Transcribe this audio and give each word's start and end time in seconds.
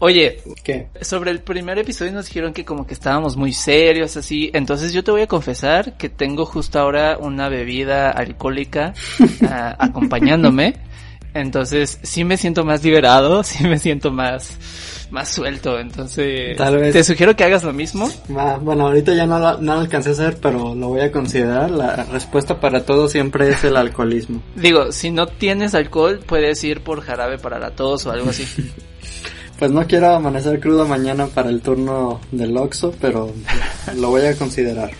Oye, 0.00 0.38
¿Qué? 0.62 0.86
sobre 1.02 1.32
el 1.32 1.40
primer 1.40 1.78
episodio 1.78 2.12
nos 2.12 2.26
dijeron 2.26 2.52
que 2.52 2.64
como 2.64 2.86
que 2.86 2.94
estábamos 2.94 3.36
muy 3.36 3.52
serios, 3.52 4.16
así. 4.16 4.50
Entonces 4.54 4.92
yo 4.92 5.02
te 5.02 5.10
voy 5.10 5.22
a 5.22 5.26
confesar 5.26 5.96
que 5.96 6.08
tengo 6.08 6.46
justo 6.46 6.78
ahora 6.78 7.18
una 7.18 7.48
bebida 7.48 8.10
alcohólica 8.10 8.94
ah, 9.48 9.74
acompañándome. 9.78 10.76
Entonces 11.34 11.98
sí 12.02 12.24
me 12.24 12.36
siento 12.36 12.64
más 12.64 12.82
liberado, 12.84 13.42
sí 13.44 13.64
me 13.64 13.76
siento 13.78 14.12
más, 14.12 14.56
más 15.10 15.28
suelto. 15.30 15.78
Entonces 15.80 16.56
Tal 16.56 16.76
vez. 16.78 16.92
te 16.92 17.02
sugiero 17.02 17.34
que 17.34 17.42
hagas 17.42 17.64
lo 17.64 17.72
mismo. 17.72 18.08
Bueno, 18.28 18.86
ahorita 18.86 19.14
ya 19.14 19.26
no, 19.26 19.40
lo- 19.40 19.58
no 19.60 19.74
lo 19.74 19.80
alcancé 19.80 20.10
a 20.10 20.12
hacer, 20.12 20.36
pero 20.40 20.76
lo 20.76 20.88
voy 20.90 21.00
a 21.00 21.10
considerar. 21.10 21.70
La 21.72 22.04
respuesta 22.04 22.60
para 22.60 22.84
todo 22.84 23.08
siempre 23.08 23.48
es 23.48 23.64
el 23.64 23.76
alcoholismo. 23.76 24.42
Digo, 24.54 24.92
si 24.92 25.10
no 25.10 25.26
tienes 25.26 25.74
alcohol, 25.74 26.20
puedes 26.24 26.62
ir 26.62 26.82
por 26.82 27.00
jarabe 27.02 27.36
para 27.38 27.58
la 27.58 27.70
tos 27.72 28.06
o 28.06 28.12
algo 28.12 28.30
así. 28.30 28.44
Pues 29.58 29.72
no 29.72 29.84
quiero 29.86 30.14
amanecer 30.14 30.60
crudo 30.60 30.86
mañana 30.86 31.26
para 31.26 31.50
el 31.50 31.60
turno 31.60 32.20
del 32.30 32.56
Oxxo, 32.56 32.94
pero 33.00 33.32
lo 33.96 34.10
voy 34.10 34.24
a 34.24 34.36
considerar. 34.36 34.90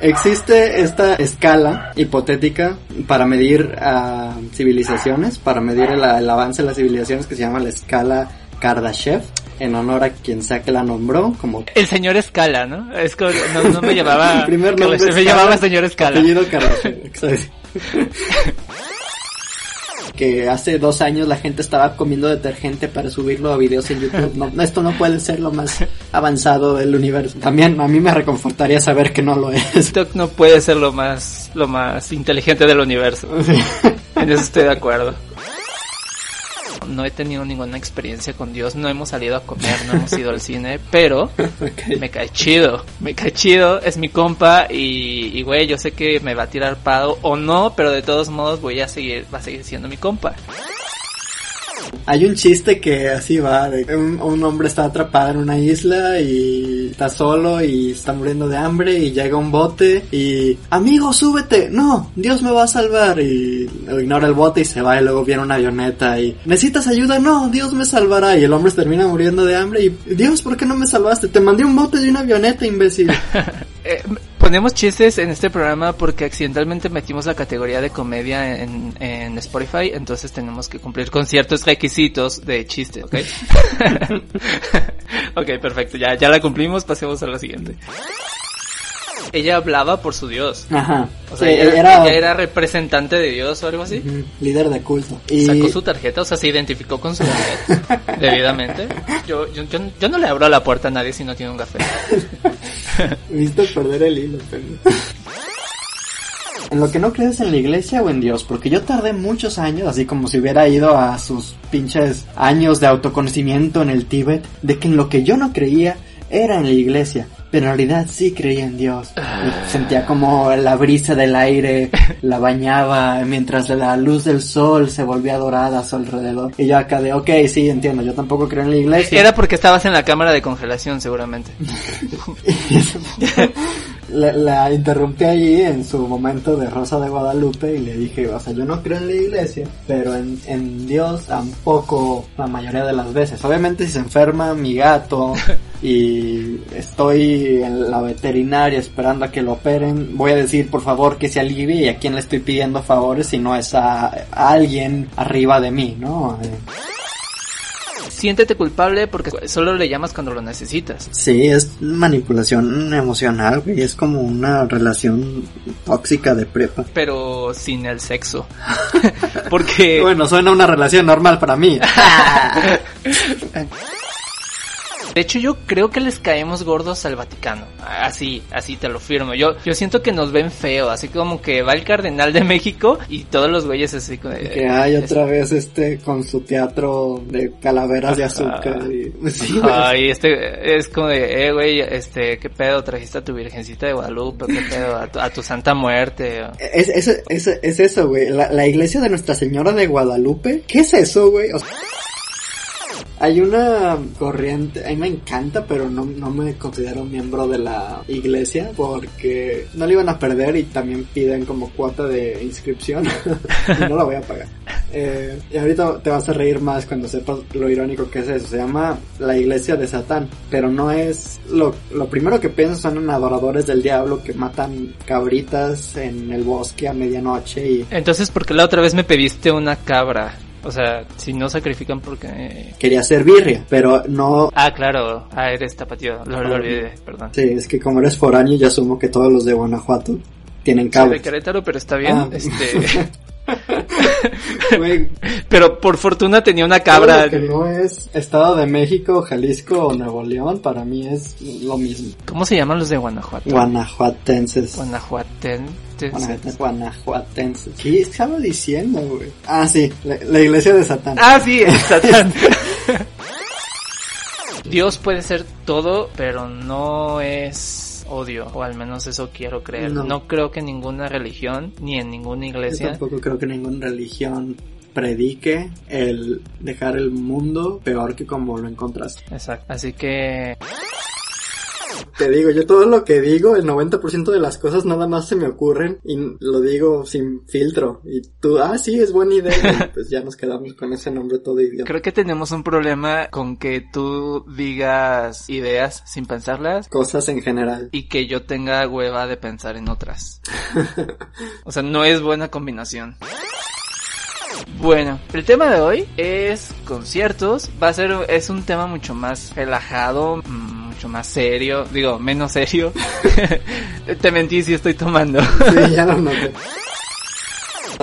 Existe 0.00 0.80
esta 0.80 1.16
escala 1.16 1.92
hipotética 1.96 2.78
para 3.06 3.26
medir 3.26 3.74
a 3.78 4.34
civilizaciones, 4.54 5.38
para 5.38 5.60
medir 5.60 5.90
el, 5.90 6.02
el 6.02 6.30
avance 6.30 6.62
de 6.62 6.68
las 6.68 6.76
civilizaciones 6.76 7.26
que 7.26 7.34
se 7.34 7.42
llama 7.42 7.60
la 7.60 7.68
escala 7.68 8.30
Kardashev, 8.58 9.20
en 9.58 9.74
honor 9.74 10.04
a 10.04 10.10
quien 10.10 10.42
sea 10.42 10.62
que 10.62 10.72
la 10.72 10.82
nombró, 10.82 11.34
como 11.38 11.64
El 11.74 11.86
señor 11.86 12.16
Escala, 12.16 12.64
¿no? 12.64 12.96
Es 12.96 13.14
como, 13.16 13.30
no, 13.52 13.62
no 13.64 13.82
me 13.82 13.94
llamaba... 13.94 14.32
el 14.40 14.46
primer 14.46 14.80
nombre 14.80 15.12
me 15.12 15.24
llamaba 15.24 15.58
señor 15.58 15.84
Escala. 15.84 16.18
Apellido 16.18 16.48
Kardashev, 16.48 17.00
exacto. 17.04 17.52
que 20.20 20.50
hace 20.50 20.78
dos 20.78 21.00
años 21.00 21.26
la 21.26 21.36
gente 21.36 21.62
estaba 21.62 21.96
comiendo 21.96 22.28
detergente 22.28 22.88
para 22.88 23.08
subirlo 23.08 23.54
a 23.54 23.56
videos 23.56 23.90
en 23.90 24.00
YouTube. 24.00 24.34
No, 24.34 24.62
esto 24.62 24.82
no 24.82 24.92
puede 24.92 25.18
ser 25.18 25.40
lo 25.40 25.50
más 25.50 25.82
avanzado 26.12 26.76
del 26.76 26.94
universo. 26.94 27.38
También 27.38 27.80
a 27.80 27.88
mí 27.88 28.00
me 28.00 28.12
reconfortaría 28.12 28.80
saber 28.80 29.14
que 29.14 29.22
no 29.22 29.34
lo 29.34 29.50
es. 29.50 29.64
TikTok 29.72 30.14
no 30.14 30.28
puede 30.28 30.60
ser 30.60 30.76
lo 30.76 30.92
más, 30.92 31.50
lo 31.54 31.66
más 31.66 32.12
inteligente 32.12 32.66
del 32.66 32.80
universo. 32.80 33.28
En 34.14 34.30
eso 34.30 34.42
estoy 34.42 34.64
de 34.64 34.72
acuerdo. 34.72 35.14
No 36.88 37.04
he 37.04 37.10
tenido 37.10 37.44
ninguna 37.44 37.76
experiencia 37.76 38.32
con 38.32 38.52
Dios, 38.52 38.74
no 38.74 38.88
hemos 38.88 39.10
salido 39.10 39.36
a 39.36 39.42
comer, 39.42 39.76
no 39.86 39.94
hemos 39.94 40.12
ido 40.12 40.30
al 40.30 40.40
cine, 40.40 40.80
pero 40.90 41.30
me 41.98 42.10
cae 42.10 42.28
chido, 42.30 42.84
me 43.00 43.14
cae 43.14 43.32
chido, 43.32 43.80
es 43.80 43.96
mi 43.96 44.08
compa 44.08 44.66
y, 44.70 45.38
y 45.38 45.42
güey, 45.42 45.66
yo 45.66 45.78
sé 45.78 45.92
que 45.92 46.20
me 46.20 46.34
va 46.34 46.44
a 46.44 46.50
tirar 46.50 46.76
pado 46.76 47.18
o 47.22 47.36
no, 47.36 47.74
pero 47.76 47.90
de 47.90 48.02
todos 48.02 48.28
modos 48.28 48.60
voy 48.60 48.80
a 48.80 48.88
seguir, 48.88 49.26
va 49.32 49.38
a 49.38 49.42
seguir 49.42 49.64
siendo 49.64 49.88
mi 49.88 49.96
compa. 49.96 50.34
Hay 52.06 52.24
un 52.24 52.34
chiste 52.34 52.80
que 52.80 53.08
así 53.08 53.38
va, 53.38 53.68
de 53.70 53.96
un, 53.96 54.42
hombre 54.42 54.68
está 54.68 54.84
atrapado 54.84 55.30
en 55.30 55.36
una 55.38 55.58
isla 55.58 56.20
y 56.20 56.88
está 56.90 57.08
solo 57.08 57.62
y 57.62 57.92
está 57.92 58.12
muriendo 58.12 58.48
de 58.48 58.56
hambre 58.56 58.98
y 58.98 59.12
llega 59.12 59.36
un 59.36 59.50
bote 59.50 60.04
y 60.10 60.56
amigo 60.70 61.12
súbete, 61.12 61.68
no, 61.70 62.10
Dios 62.16 62.42
me 62.42 62.50
va 62.50 62.64
a 62.64 62.68
salvar 62.68 63.20
y 63.20 63.68
ignora 63.88 64.26
el 64.26 64.34
bote 64.34 64.62
y 64.62 64.64
se 64.64 64.82
va 64.82 65.00
y 65.00 65.04
luego 65.04 65.24
viene 65.24 65.42
una 65.42 65.56
avioneta 65.56 66.18
y 66.18 66.36
necesitas 66.46 66.86
ayuda, 66.86 67.18
no, 67.18 67.48
Dios 67.48 67.72
me 67.72 67.84
salvará 67.84 68.36
y 68.36 68.44
el 68.44 68.52
hombre 68.52 68.72
termina 68.72 69.06
muriendo 69.06 69.44
de 69.44 69.56
hambre 69.56 69.84
y 69.84 70.14
Dios, 70.14 70.42
¿por 70.42 70.56
qué 70.56 70.66
no 70.66 70.76
me 70.76 70.86
salvaste? 70.86 71.28
Te 71.28 71.40
mandé 71.40 71.64
un 71.64 71.76
bote 71.76 71.98
de 71.98 72.10
una 72.10 72.20
avioneta, 72.20 72.66
imbécil. 72.66 73.10
Eh, 73.82 74.02
ponemos 74.38 74.74
chistes 74.74 75.16
en 75.18 75.30
este 75.30 75.48
programa 75.48 75.94
porque 75.94 76.26
accidentalmente 76.26 76.90
metimos 76.90 77.24
la 77.26 77.34
categoría 77.34 77.80
de 77.80 77.88
comedia 77.90 78.62
en, 78.62 78.94
en 79.00 79.38
Spotify, 79.38 79.90
entonces 79.94 80.32
tenemos 80.32 80.68
que 80.68 80.78
cumplir 80.78 81.10
con 81.10 81.26
ciertos 81.26 81.64
requisitos 81.64 82.44
de 82.44 82.66
chiste, 82.66 83.02
¿ok? 83.04 83.14
ok, 85.36 85.46
perfecto, 85.60 85.96
ya, 85.96 86.14
ya 86.14 86.28
la 86.28 86.40
cumplimos, 86.40 86.84
pasemos 86.84 87.22
a 87.22 87.26
la 87.26 87.38
siguiente. 87.38 87.76
Ella 89.32 89.56
hablaba 89.56 90.00
por 90.00 90.14
su 90.14 90.26
Dios. 90.26 90.66
Ajá. 90.70 91.08
O 91.30 91.36
sea, 91.36 91.48
Sí, 91.48 91.54
ella, 91.54 91.80
era, 91.80 92.02
ella 92.02 92.12
era 92.14 92.34
representante 92.34 93.16
de 93.16 93.30
Dios 93.30 93.62
o 93.62 93.68
algo 93.68 93.84
así. 93.84 94.02
Líder 94.40 94.68
de 94.68 94.80
culto. 94.82 95.20
Y 95.28 95.46
Sacó 95.46 95.68
su 95.68 95.82
tarjeta, 95.82 96.22
o 96.22 96.24
sea, 96.24 96.36
se 96.36 96.48
identificó 96.48 97.00
con 97.00 97.14
su 97.14 97.24
tarjeta 97.24 98.16
debidamente. 98.18 98.88
Yo, 99.26 99.52
yo, 99.52 99.62
yo, 99.64 99.78
yo 100.00 100.08
no 100.08 100.18
le 100.18 100.26
abro 100.26 100.48
la 100.48 100.64
puerta 100.64 100.88
a 100.88 100.90
nadie 100.90 101.12
si 101.12 101.24
no 101.24 101.36
tiene 101.36 101.52
un 101.52 101.58
café. 101.58 101.78
Viste 103.30 103.64
perder 103.64 104.02
el 104.04 104.18
hilo. 104.18 104.38
En 106.70 106.78
lo 106.78 106.90
que 106.90 106.98
no 106.98 107.12
crees 107.12 107.40
en 107.40 107.50
la 107.50 107.56
iglesia 107.56 108.02
o 108.02 108.10
en 108.10 108.20
Dios, 108.20 108.44
porque 108.44 108.70
yo 108.70 108.82
tardé 108.82 109.12
muchos 109.12 109.58
años, 109.58 109.88
así 109.88 110.04
como 110.04 110.28
si 110.28 110.38
hubiera 110.38 110.68
ido 110.68 110.96
a 110.96 111.18
sus 111.18 111.56
pinches 111.70 112.26
años 112.36 112.78
de 112.78 112.86
autoconocimiento 112.86 113.82
en 113.82 113.90
el 113.90 114.06
Tíbet, 114.06 114.46
de 114.62 114.78
que 114.78 114.88
en 114.88 114.96
lo 114.96 115.08
que 115.08 115.24
yo 115.24 115.36
no 115.36 115.52
creía 115.52 115.96
era 116.30 116.58
en 116.58 116.64
la 116.64 116.70
iglesia, 116.70 117.26
pero 117.50 117.66
en 117.66 117.76
realidad 117.76 118.06
sí 118.10 118.32
creía 118.32 118.64
en 118.64 118.76
Dios. 118.76 119.12
Sentía 119.68 120.06
como 120.06 120.54
la 120.54 120.76
brisa 120.76 121.14
del 121.14 121.34
aire 121.34 121.90
la 122.22 122.38
bañaba 122.38 123.22
mientras 123.24 123.68
la 123.70 123.96
luz 123.96 124.24
del 124.24 124.42
sol 124.42 124.90
se 124.90 125.02
volvía 125.02 125.36
dorada 125.36 125.80
a 125.80 125.84
su 125.84 125.96
alrededor. 125.96 126.52
Y 126.56 126.66
yo 126.66 126.78
acá 126.78 127.00
de, 127.00 127.12
ok, 127.12 127.30
sí, 127.48 127.68
entiendo, 127.68 128.02
yo 128.02 128.14
tampoco 128.14 128.48
creo 128.48 128.64
en 128.64 128.70
la 128.70 128.76
iglesia. 128.76 129.20
Era 129.20 129.34
porque 129.34 129.56
estabas 129.56 129.84
en 129.84 129.92
la 129.92 130.04
cámara 130.04 130.32
de 130.32 130.42
congelación, 130.42 131.00
seguramente. 131.00 131.50
la, 134.12 134.32
la 134.32 134.72
interrumpí 134.72 135.24
allí 135.24 135.60
en 135.62 135.84
su 135.84 136.06
momento 136.06 136.56
de 136.56 136.68
Rosa 136.68 136.98
de 137.00 137.08
Guadalupe 137.08 137.76
y 137.76 137.80
le 137.80 137.96
dije, 137.96 138.28
o 138.28 138.38
sea, 138.40 138.52
yo 138.52 138.64
no 138.64 138.82
creo 138.82 138.98
en 138.98 139.06
la 139.06 139.12
iglesia, 139.12 139.66
pero 139.86 140.14
en, 140.14 140.38
en 140.46 140.86
Dios 140.86 141.26
tampoco 141.26 142.26
la 142.36 142.46
mayoría 142.46 142.84
de 142.84 142.92
las 142.92 143.12
veces. 143.12 143.44
Obviamente 143.44 143.86
si 143.86 143.92
se 143.92 143.98
enferma 144.00 144.54
mi 144.54 144.74
gato 144.74 145.34
y 145.82 146.60
estoy 146.74 147.62
en 147.62 147.90
la 147.90 148.00
veterinaria 148.00 148.78
esperando 148.78 149.24
a 149.24 149.30
que 149.30 149.42
lo 149.42 149.52
operen, 149.52 150.16
voy 150.16 150.32
a 150.32 150.36
decir 150.36 150.70
por 150.70 150.82
favor 150.82 151.18
que 151.18 151.28
se 151.28 151.40
alivie 151.40 151.84
y 151.84 151.88
a 151.88 151.98
quién 151.98 152.14
le 152.14 152.20
estoy 152.20 152.40
pidiendo 152.40 152.82
favores 152.82 153.28
si 153.28 153.38
no 153.38 153.56
es 153.56 153.74
a, 153.74 154.06
a 154.06 154.50
alguien 154.50 155.08
arriba 155.16 155.60
de 155.60 155.70
mí, 155.70 155.96
¿no? 155.98 156.38
Eh, 156.42 156.50
Siéntete 158.10 158.56
culpable 158.56 159.06
porque 159.06 159.30
solo 159.48 159.74
le 159.74 159.88
llamas 159.88 160.12
cuando 160.12 160.34
lo 160.34 160.42
necesitas. 160.42 161.08
Sí, 161.12 161.46
es 161.46 161.80
manipulación 161.80 162.92
emocional, 162.92 163.60
güey. 163.60 163.80
Es 163.80 163.94
como 163.94 164.20
una 164.20 164.64
relación 164.64 165.44
tóxica 165.84 166.34
de 166.34 166.46
prepa. 166.46 166.84
Pero 166.92 167.54
sin 167.54 167.86
el 167.86 168.00
sexo. 168.00 168.46
porque... 169.50 170.00
Bueno, 170.02 170.26
suena 170.26 170.50
una 170.50 170.66
relación 170.66 171.06
normal 171.06 171.38
para 171.38 171.56
mí. 171.56 171.78
De 175.14 175.20
hecho, 175.20 175.38
yo 175.38 175.56
creo 175.66 175.90
que 175.90 176.00
les 176.00 176.18
caemos 176.18 176.62
gordos 176.64 177.04
al 177.04 177.16
Vaticano. 177.16 177.66
Así, 177.86 178.42
así 178.52 178.76
te 178.76 178.88
lo 178.88 179.00
firmo. 179.00 179.34
Yo, 179.34 179.54
yo 179.64 179.74
siento 179.74 180.02
que 180.02 180.12
nos 180.12 180.32
ven 180.32 180.50
feo, 180.50 180.90
así 180.90 181.08
como 181.08 181.40
que 181.42 181.62
va 181.62 181.72
el 181.72 181.84
cardenal 181.84 182.32
de 182.32 182.44
México 182.44 182.98
y 183.08 183.24
todos 183.24 183.50
los 183.50 183.66
güeyes 183.66 183.92
así 183.94 184.18
como 184.18 184.34
de- 184.34 184.50
Que 184.50 184.68
hay 184.68 184.96
otra 184.96 185.24
vez 185.24 185.52
este 185.52 185.98
con 185.98 186.22
su 186.24 186.40
teatro 186.42 187.22
de 187.26 187.52
calaveras 187.60 188.16
de 188.16 188.24
azúcar. 188.24 188.80
Y, 188.90 189.12
sí, 189.30 189.58
güey. 189.58 189.72
Ay, 189.74 190.10
este 190.10 190.76
es 190.76 190.88
como 190.88 191.08
de, 191.08 191.46
eh, 191.46 191.52
güey, 191.52 191.80
este, 191.80 192.38
qué 192.38 192.48
pedo, 192.50 192.82
trajiste 192.84 193.18
a 193.18 193.24
tu 193.24 193.34
virgencita 193.34 193.86
de 193.86 193.92
Guadalupe, 193.94 194.46
qué 194.46 194.60
pedo, 194.68 194.96
a 194.96 195.06
tu, 195.06 195.18
a 195.20 195.30
tu 195.30 195.42
santa 195.42 195.74
muerte. 195.74 196.42
Es, 196.58 196.88
es, 196.88 197.08
es, 197.28 197.46
es 197.46 197.80
eso, 197.80 198.08
güey. 198.08 198.28
La, 198.30 198.50
la 198.52 198.66
iglesia 198.66 199.00
de 199.00 199.08
Nuestra 199.08 199.34
Señora 199.34 199.72
de 199.72 199.86
Guadalupe. 199.86 200.62
¿Qué 200.66 200.80
es 200.80 200.94
eso, 200.94 201.30
güey? 201.30 201.50
O 201.52 201.58
sea, 201.58 201.68
hay 203.18 203.40
una 203.40 203.98
corriente, 204.18 204.86
a 204.86 204.96
me 204.96 205.08
encanta, 205.08 205.64
pero 205.66 205.90
no, 205.90 206.04
no 206.04 206.30
me 206.30 206.54
considero 206.54 207.04
miembro 207.04 207.46
de 207.46 207.58
la 207.58 208.02
iglesia 208.08 208.70
porque 208.76 209.66
no 209.74 209.86
le 209.86 209.92
iban 209.92 210.08
a 210.08 210.18
perder 210.18 210.56
y 210.56 210.64
también 210.64 211.04
piden 211.12 211.44
como 211.44 211.70
cuota 211.70 212.06
de 212.06 212.42
inscripción 212.42 213.04
no 213.88 213.96
la 213.96 214.04
voy 214.04 214.14
a 214.14 214.20
pagar. 214.22 214.48
Eh, 214.92 215.38
y 215.50 215.56
ahorita 215.56 216.00
te 216.02 216.10
vas 216.10 216.28
a 216.28 216.32
reír 216.32 216.60
más 216.60 216.86
cuando 216.86 217.06
sepas 217.08 217.38
lo 217.54 217.68
irónico 217.68 218.10
que 218.10 218.20
es 218.20 218.28
eso. 218.28 218.46
Se 218.48 218.56
llama 218.56 218.98
la 219.18 219.36
iglesia 219.36 219.76
de 219.76 219.86
Satán. 219.86 220.28
Pero 220.50 220.70
no 220.70 220.90
es 220.90 221.40
lo, 221.50 221.74
lo 221.92 222.06
primero 222.08 222.40
que 222.40 222.48
piensas 222.48 222.80
son 222.80 222.98
en 222.98 223.10
adoradores 223.10 223.66
del 223.66 223.82
diablo 223.82 224.22
que 224.22 224.32
matan 224.32 224.94
cabritas 225.04 225.96
en 225.96 226.32
el 226.32 226.42
bosque 226.42 226.88
a 226.88 226.92
medianoche 226.92 227.70
y 227.70 227.86
Entonces, 227.90 228.30
¿por 228.30 228.44
qué 228.44 228.54
la 228.54 228.64
otra 228.64 228.82
vez 228.82 228.94
me 228.94 229.04
pediste 229.04 229.52
una 229.52 229.76
cabra? 229.76 230.34
O 230.62 230.70
sea, 230.70 231.04
si 231.16 231.32
no 231.32 231.48
sacrifican 231.48 232.00
porque... 232.00 232.74
quería 232.78 233.02
ser 233.02 233.24
birria, 233.24 233.64
pero 233.68 234.04
no... 234.08 234.50
Ah, 234.54 234.72
claro. 234.74 235.28
Ah, 235.32 235.50
eres 235.50 235.74
tapatío. 235.74 236.24
Lo, 236.26 236.42
lo 236.42 236.54
olvidé, 236.56 236.92
perdón. 237.04 237.30
Sí, 237.32 237.42
es 237.42 237.66
que 237.66 237.80
como 237.80 238.00
eres 238.00 238.16
foráneo, 238.16 238.58
yo 238.58 238.66
asumo 238.66 238.98
que 238.98 239.08
todos 239.08 239.32
los 239.32 239.44
de 239.44 239.54
Guanajuato 239.54 240.18
tienen 240.62 240.92
Soy 240.92 241.10
de. 241.10 241.20
Querétaro, 241.20 241.64
pero 241.64 241.78
está 241.78 241.96
bien. 241.96 242.16
Ah. 242.16 242.28
Este... 242.32 243.08
Pero 245.48 245.80
por 245.80 245.96
fortuna 245.98 246.42
tenía 246.42 246.64
una 246.64 246.78
todo 246.80 246.84
cabra. 246.94 247.24
lo 247.26 247.30
que 247.30 247.38
no 247.40 247.66
es 247.66 248.08
Estado 248.14 248.56
de 248.56 248.66
México, 248.66 249.22
Jalisco 249.22 249.86
o 249.88 249.92
Nuevo 249.94 250.22
León, 250.22 250.60
para 250.60 250.84
mí 250.84 251.06
es 251.08 251.40
lo 251.62 251.76
mismo. 251.76 252.12
¿Cómo 252.26 252.44
se 252.44 252.56
llaman 252.56 252.78
los 252.78 252.88
de 252.88 252.96
Guanajuato? 252.96 253.50
Guanajuatenses. 253.50 254.76
Guanajuatenses. 254.76 255.74
Guanajuaten- 256.00 256.56
Guanajuatenses. 256.56 257.74
¿Qué 257.80 258.00
estaba 258.02 258.38
diciendo, 258.38 259.00
güey? 259.00 259.30
Ah, 259.46 259.66
sí, 259.66 259.92
la, 260.04 260.16
la 260.24 260.40
iglesia 260.40 260.72
de 260.74 260.84
Satán. 260.84 261.16
Ah, 261.20 261.40
sí, 261.44 261.62
Satán. 261.88 262.32
Dios 264.64 264.98
puede 264.98 265.22
ser 265.22 265.44
todo, 265.64 266.10
pero 266.16 266.48
no 266.48 267.20
es 267.20 267.89
odio, 268.10 268.46
o 268.52 268.62
al 268.62 268.74
menos 268.74 269.06
eso 269.06 269.30
quiero 269.32 269.62
creer. 269.62 269.92
No. 269.92 270.04
No, 270.04 270.26
creo 270.26 270.50
que 270.50 270.60
ninguna 270.60 271.08
religión, 271.08 271.72
ni 271.80 271.98
en 271.98 272.10
ninguna 272.10 272.44
Yo 272.46 272.50
iglesia, 272.50 272.90
tampoco 272.90 273.20
creo 273.20 273.38
que 273.38 273.46
ninguna 273.46 273.86
religión 273.86 274.56
predique 274.92 275.70
el 275.88 276.42
dejar 276.58 276.96
el 276.96 277.10
mundo 277.10 277.80
peor 277.82 278.14
que 278.14 278.26
como 278.26 278.58
lo 278.58 278.68
encontraste. 278.68 279.22
Exacto. 279.32 279.72
Así 279.72 279.92
que 279.92 280.56
Te 282.18 282.28
digo, 282.28 282.50
yo 282.50 282.66
todo 282.66 282.84
lo 282.86 283.04
que 283.04 283.20
digo, 283.20 283.56
el 283.56 283.64
90% 283.64 284.30
de 284.30 284.40
las 284.40 284.58
cosas 284.58 284.84
nada 284.84 285.06
más 285.06 285.26
se 285.28 285.36
me 285.36 285.46
ocurren 285.46 285.98
y 286.04 286.16
lo 286.40 286.60
digo 286.60 287.06
sin 287.06 287.46
filtro. 287.46 288.02
Y 288.04 288.22
tú, 288.40 288.58
ah, 288.58 288.76
sí, 288.78 288.98
es 289.00 289.12
buena 289.12 289.34
idea. 289.34 289.54
Y 289.54 289.88
pues 289.94 290.10
ya 290.10 290.20
nos 290.20 290.36
quedamos 290.36 290.74
con 290.74 290.92
ese 290.92 291.10
nombre 291.10 291.38
todo 291.38 291.60
idiota. 291.60 291.84
creo 291.84 292.02
que 292.02 292.12
tenemos 292.12 292.50
un 292.50 292.62
problema 292.62 293.28
con 293.30 293.56
que 293.56 293.82
tú 293.92 294.44
digas 294.56 295.48
ideas 295.48 296.02
sin 296.06 296.26
pensarlas 296.26 296.88
Cosas 296.88 297.28
en 297.28 297.42
general. 297.42 297.88
y 297.92 298.08
que 298.08 298.26
yo 298.26 298.42
tenga 298.42 298.86
hueva 298.86 299.26
de 299.26 299.36
pensar 299.36 299.76
en 299.76 299.88
otras. 299.88 300.40
O 301.64 301.72
sea, 301.72 301.82
no 301.82 302.04
es 302.04 302.20
buena 302.20 302.48
combinación. 302.48 303.16
Bueno, 304.80 305.20
el 305.32 305.44
tema 305.44 305.70
de 305.70 305.80
hoy 305.80 306.08
es 306.16 306.72
conciertos. 306.84 307.70
Va 307.82 307.88
a 307.88 307.92
ser, 307.92 308.12
es 308.28 308.50
un 308.50 308.62
tema 308.62 308.86
mucho 308.86 309.14
más 309.14 309.54
relajado, 309.54 310.36
mm, 310.38 310.79
mucho 311.00 311.08
más 311.08 311.26
serio. 311.26 311.86
Digo, 311.90 312.18
menos 312.18 312.52
serio. 312.52 312.92
Te 314.20 314.30
mentí 314.30 314.62
si 314.62 314.74
estoy 314.74 314.92
tomando. 314.92 315.40
Sí, 315.40 315.94
ya 315.96 316.04
lo 316.04 316.16
noté. 316.18 316.52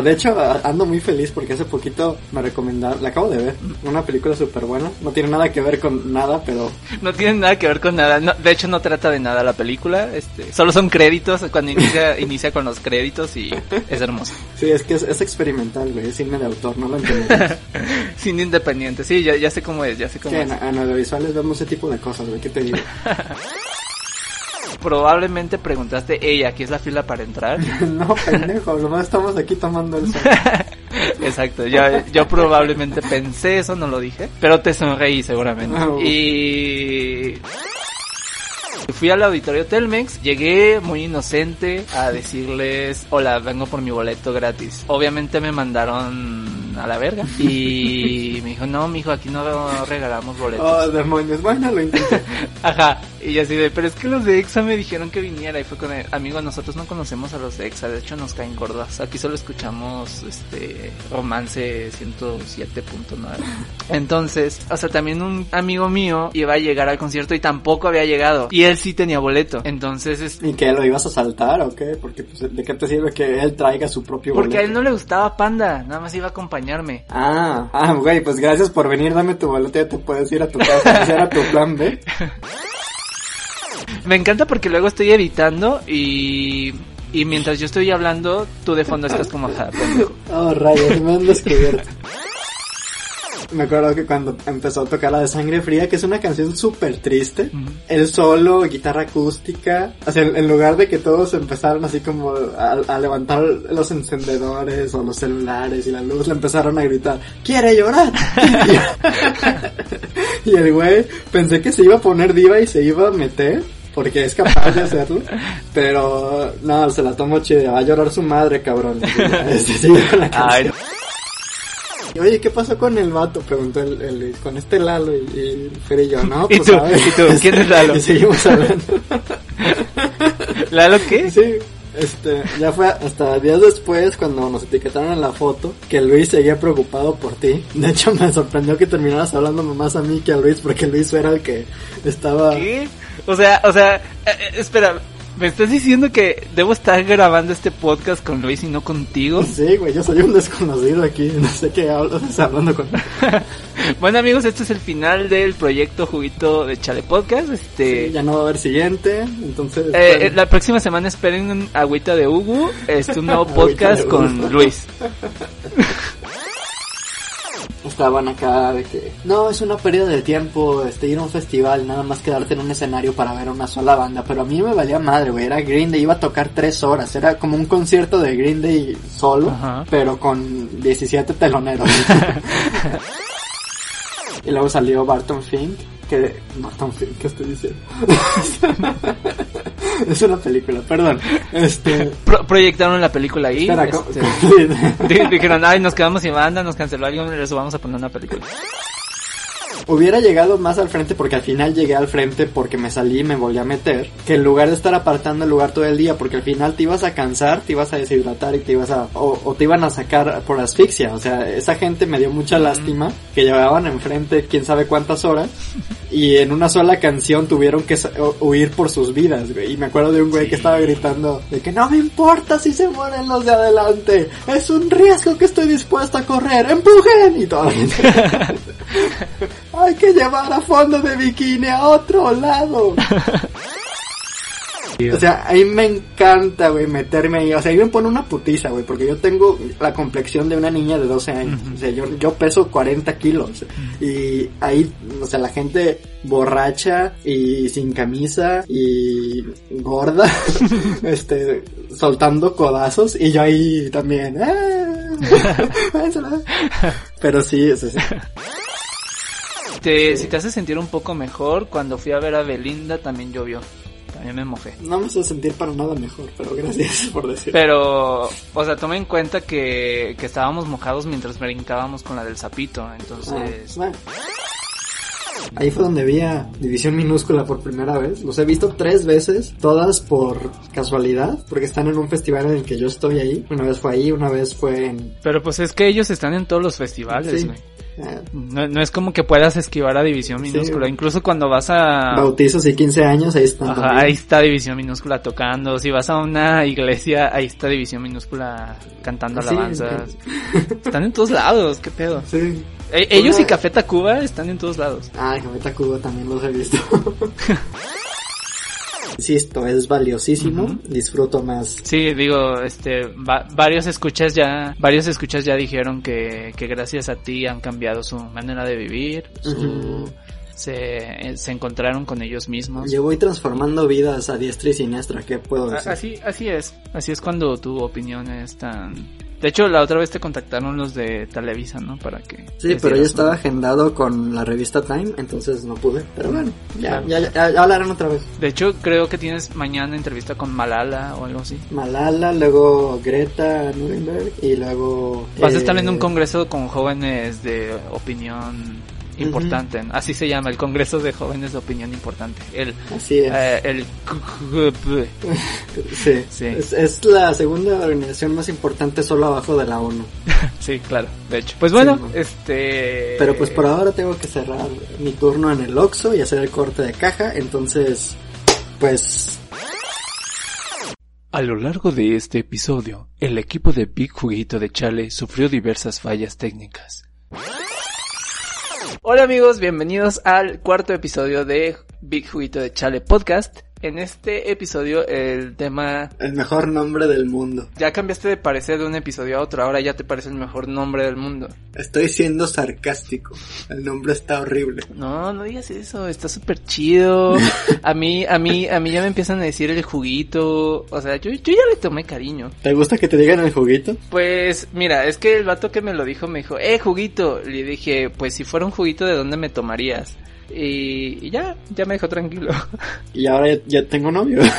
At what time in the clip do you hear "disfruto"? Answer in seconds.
310.87-311.41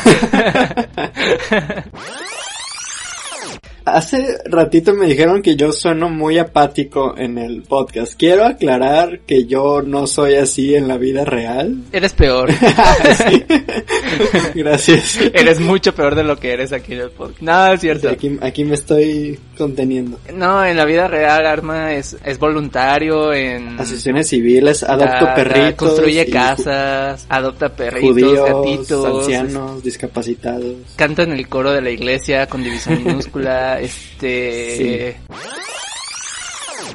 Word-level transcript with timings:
Hace 3.94 4.38
ratito 4.44 4.94
me 4.94 5.06
dijeron 5.06 5.42
que 5.42 5.56
yo 5.56 5.72
sueno 5.72 6.08
muy 6.08 6.38
apático 6.38 7.16
en 7.16 7.38
el 7.38 7.62
podcast. 7.62 8.14
Quiero 8.16 8.44
aclarar 8.44 9.20
que 9.20 9.46
yo 9.46 9.82
no 9.82 10.06
soy 10.06 10.34
así 10.34 10.74
en 10.74 10.88
la 10.88 10.96
vida 10.96 11.24
real. 11.24 11.76
Eres 11.92 12.12
peor. 12.12 12.50
Gracias. 14.54 15.18
Eres 15.34 15.60
mucho 15.60 15.94
peor 15.94 16.14
de 16.14 16.24
lo 16.24 16.36
que 16.36 16.52
eres 16.52 16.72
aquí 16.72 16.94
en 16.94 17.00
el 17.00 17.10
podcast. 17.10 17.42
No, 17.42 17.72
es 17.72 17.80
cierto. 17.80 18.08
Aquí, 18.08 18.38
aquí 18.40 18.64
me 18.64 18.74
estoy 18.74 19.38
conteniendo. 19.56 20.18
No, 20.34 20.64
en 20.64 20.76
la 20.76 20.84
vida 20.84 21.08
real 21.08 21.46
Arma 21.46 21.92
es, 21.94 22.16
es 22.24 22.38
voluntario 22.38 23.32
en... 23.32 23.78
Asociaciones 23.78 24.28
civiles, 24.28 24.82
adopto 24.82 25.26
perritos. 25.34 25.74
construye 25.74 26.26
casas, 26.30 27.26
adopta 27.28 27.68
perritos, 27.74 28.32
gatitos. 28.32 29.04
ancianos, 29.04 29.82
discapacitados. 29.82 30.76
Canta 30.96 31.22
en 31.22 31.32
el 31.32 31.48
coro 31.48 31.72
de 31.72 31.82
la 31.82 31.90
iglesia 31.90 32.46
con 32.46 32.62
división 32.62 33.02
minúscula. 33.04 33.77
Este. 33.80 35.16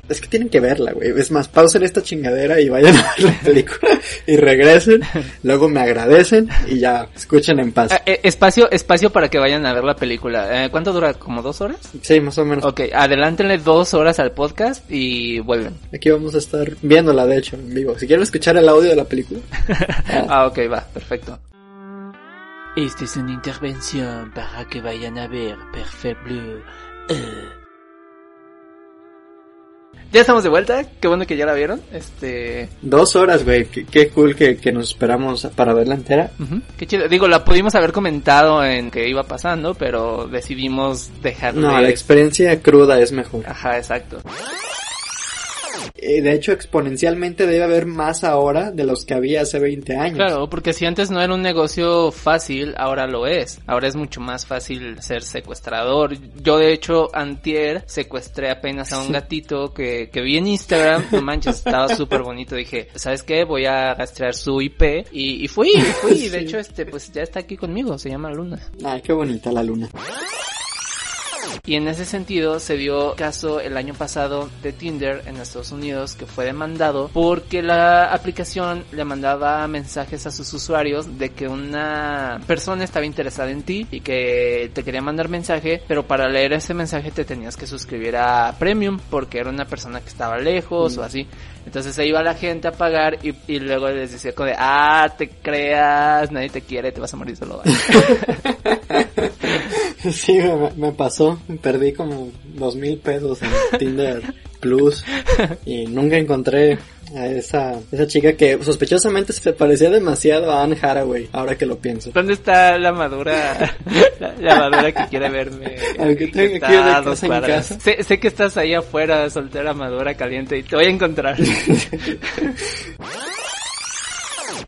Es 0.10 0.20
que 0.20 0.28
tienen 0.28 0.50
que 0.50 0.60
verla, 0.60 0.92
güey. 0.92 1.12
Es 1.18 1.32
más, 1.32 1.48
pausen 1.48 1.84
esta 1.84 2.02
chingadera 2.02 2.60
y 2.60 2.68
vayan 2.68 2.96
a 2.98 3.14
ver 3.18 3.24
la 3.24 3.40
película 3.40 4.00
y 4.28 4.36
regresen. 4.36 5.02
luego 5.44 5.70
me 5.70 5.80
agradecen 5.80 6.50
y 6.68 6.80
ya 6.80 7.08
escuchen 7.16 7.60
en 7.60 7.72
paz. 7.72 7.92
Eh, 7.94 8.02
eh, 8.06 8.20
espacio, 8.24 8.70
espacio 8.70 9.12
para 9.12 9.30
que 9.30 9.40
vayan 9.40 9.66
a 9.66 9.74
ver 9.74 9.84
la 9.84 9.96
película. 9.96 10.66
Eh, 10.66 10.70
¿Cuánto 10.70 10.92
dura? 10.92 11.14
¿Como 11.14 11.42
dos 11.42 11.62
horas? 11.62 11.80
Sí, 12.02 12.20
más 12.20 12.38
o 12.38 12.46
menos. 12.46 12.66
Ok, 12.66 12.82
adelántenle 12.94 13.60
dos 13.60 13.94
horas 13.94 14.20
al 14.20 14.34
podcast 14.34 14.84
y 14.92 15.40
vuelven. 15.40 15.74
Aquí 15.94 16.10
vamos 16.10 16.36
a 16.36 16.40
estar 16.40 16.70
viéndola, 16.82 17.26
de 17.26 17.38
hecho, 17.38 17.56
en 17.56 17.74
vivo. 17.74 17.98
Si 17.98 18.06
quieren 18.06 18.24
escuchar 18.24 18.58
el 18.58 18.68
audio 18.68 18.90
de 18.90 18.96
la 18.98 19.06
película. 19.06 19.40
ah, 20.28 20.48
ok, 20.48 20.60
va, 20.70 20.86
perfecto. 20.94 21.40
Esta 22.76 23.04
es 23.04 23.18
una 23.18 23.32
intervención 23.32 24.32
para 24.32 24.66
que 24.66 24.82
vayan 24.82 25.20
a 25.20 25.28
ver 25.28 25.56
Perfect 25.72 26.24
Blue. 26.24 26.64
Uh. 27.08 27.64
Ya 30.12 30.22
estamos 30.22 30.44
de 30.44 30.50
vuelta, 30.50 30.84
qué 31.00 31.08
bueno 31.08 31.28
que 31.28 31.38
ya 31.38 31.46
la 31.46 31.54
vieron. 31.54 31.82
Este. 31.92 32.70
Dos 32.82 33.16
horas, 33.16 33.46
güey. 33.46 33.66
Qué, 33.66 33.86
qué 33.86 34.10
cool 34.10 34.36
que, 34.36 34.58
que 34.58 34.72
nos 34.72 34.90
esperamos 34.90 35.46
para 35.56 35.74
verla 35.74 35.94
entera. 35.94 36.32
Qué 36.76 36.88
chido. 36.88 37.08
Digo, 37.08 37.28
la 37.28 37.46
pudimos 37.46 37.76
haber 37.76 37.92
comentado 37.92 38.64
en 38.64 38.90
que 38.90 39.08
iba 39.08 39.24
pasando, 39.24 39.76
pero 39.76 40.28
decidimos 40.28 41.12
dejarle. 41.22 41.62
No, 41.62 41.80
la 41.80 41.90
experiencia 41.90 42.60
cruda 42.60 43.00
es 43.00 43.12
mejor. 43.12 43.48
Ajá, 43.48 43.78
exacto. 43.78 44.20
Eh, 45.96 46.22
de 46.22 46.34
hecho, 46.34 46.52
exponencialmente 46.52 47.46
debe 47.46 47.64
haber 47.64 47.86
más 47.86 48.24
ahora 48.24 48.72
de 48.72 48.84
los 48.84 49.06
que 49.06 49.14
había 49.14 49.42
hace 49.42 49.60
20 49.60 49.96
años. 49.96 50.18
Claro, 50.18 50.50
porque 50.50 50.74
si 50.74 50.86
antes 50.86 51.12
no 51.12 51.22
era 51.22 51.34
un 51.34 51.42
negocio 51.42 52.12
fácil, 52.12 52.74
ahora 52.78 53.08
lo 53.08 53.28
es. 53.28 53.60
Ahora 53.68 53.88
es 53.88 53.96
mucho 53.96 54.22
más 54.22 54.46
fácil 54.46 55.02
ser 55.02 55.24
secuestrador. 55.24 56.18
Yo 56.42 56.58
de 56.58 56.74
hecho, 56.74 57.08
antier, 57.14 57.84
secuestré 57.88 58.52
apenas 58.52 58.92
a 58.94 59.02
un 59.02 59.12
gatito 59.12 59.74
que, 59.74 60.10
que 60.12 60.22
vi 60.22 60.38
en 60.38 60.48
Instagram. 60.48 61.06
No 61.12 61.22
manches, 61.22 61.58
estaba 61.58 61.94
súper 61.96 62.24
bonito. 62.24 62.56
Dije, 62.56 62.88
¿sabes 62.96 63.24
qué? 63.24 63.44
Voy 63.44 63.66
a 63.66 63.94
rastrear 63.94 64.34
su 64.34 64.62
IP. 64.62 65.08
Y, 65.12 65.44
y 65.44 65.48
fui, 65.48 65.72
fui. 66.02 66.14
Sí. 66.24 66.30
De 66.30 66.40
hecho, 66.40 66.58
este, 66.58 66.86
pues 66.86 67.12
ya 67.12 67.24
está 67.24 67.40
aquí 67.40 67.58
conmigo. 67.58 67.98
Se 67.98 68.10
llama 68.10 68.32
Luna. 68.32 68.60
Ay, 68.84 69.02
qué 69.02 69.12
bonita 69.12 69.52
la 69.52 69.64
luna. 69.64 69.90
Y 71.66 71.76
en 71.76 71.88
ese 71.88 72.06
sentido 72.06 72.60
se 72.60 72.76
dio 72.76 73.16
caso 73.16 73.60
el 73.60 73.78
año 73.78 73.94
pasado 73.94 74.50
de 74.62 74.74
Tinder 74.74 75.24
en 75.26 75.38
Estados 75.38 75.72
Unidos 75.72 76.16
que 76.16 76.26
fue 76.26 76.46
demandado 76.46 77.10
porque 77.14 77.62
la 77.62 78.06
aplicación 78.06 78.84
le 78.92 79.06
mandaba 79.06 79.66
mensajes 79.68 80.26
a 80.26 80.32
sus 80.32 80.54
usuarios 80.54 81.18
de 81.18 81.30
que 81.30 81.48
una 81.48 82.42
persona 82.48 82.84
estaba 82.84 83.06
interesada 83.06 83.52
en 83.52 83.64
ti 83.64 83.88
y 83.92 84.02
que 84.02 84.72
te 84.74 84.84
quería 84.84 85.02
mandar 85.02 85.30
mensaje, 85.30 85.82
pero 85.88 86.06
para 86.06 86.28
leer 86.28 86.54
ese 86.54 86.74
mensaje 86.74 87.12
te 87.12 87.26
tenías 87.26 87.56
que 87.56 87.68
suscribir 87.68 88.18
a 88.18 88.56
Premium 88.60 89.00
porque 89.10 89.40
era 89.40 89.50
una 89.50 89.66
persona 89.66 90.02
que 90.02 90.10
estaba 90.10 90.38
lejos 90.38 90.98
o 90.98 91.04
así. 91.04 91.28
Entonces 91.66 91.96
se 91.96 92.06
iba 92.06 92.22
la 92.22 92.34
gente 92.34 92.68
a 92.68 92.72
pagar 92.74 93.20
y, 93.24 93.34
y 93.48 93.60
luego 93.60 93.88
les 93.90 94.12
decía 94.12 94.34
como 94.34 94.48
de, 94.48 94.56
ah, 94.58 95.14
te 95.18 95.30
creas, 95.30 96.30
nadie 96.32 96.50
te 96.50 96.62
quiere, 96.62 96.92
te 96.92 97.00
vas 97.00 97.14
a 97.14 97.18
morir 97.18 97.38
solo. 97.38 97.62
Sí, 100.12 100.34
me, 100.34 100.72
me 100.76 100.92
pasó. 100.92 101.40
Perdí 101.62 101.94
como 101.94 102.32
dos 102.44 102.76
mil 102.76 102.98
pesos 102.98 103.40
en 103.42 103.50
Tinder 103.80 104.22
Plus 104.60 105.04
y 105.66 105.86
nunca 105.86 106.18
encontré 106.18 106.78
a 107.16 107.28
esa, 107.28 107.80
esa 107.92 108.08
chica 108.08 108.34
que 108.34 108.58
sospechosamente 108.64 109.34
se 109.34 109.54
parecía 109.54 109.90
demasiado 109.90 110.52
a 110.52 110.64
Anne 110.64 110.78
Haraway, 110.82 111.30
ahora 111.32 111.56
que 111.56 111.66
lo 111.66 111.78
pienso. 111.78 112.12
¿Dónde 112.12 112.34
está 112.34 112.78
la 112.80 112.92
madura, 112.92 113.76
la, 114.20 114.34
la 114.40 114.56
madura 114.56 114.92
que 114.92 115.08
quiere 115.10 115.30
verme? 115.30 115.76
Aunque 116.00 116.28
tenga 116.28 116.68
que 116.68 116.74
ir 116.74 116.84
de 116.84 116.92
a 116.92 117.02
dos 117.02 117.20
casa 117.20 117.26
en 117.26 117.42
casa. 117.42 117.80
Sé, 117.80 118.04
sé 118.04 118.20
que 118.20 118.28
estás 118.30 118.58
ahí 118.58 118.74
afuera, 118.74 119.30
soltera, 119.30 119.74
madura, 119.74 120.16
caliente, 120.16 120.58
y 120.58 120.64
te 120.64 120.76
voy 120.76 120.86
a 120.86 120.90
encontrar. 120.90 121.38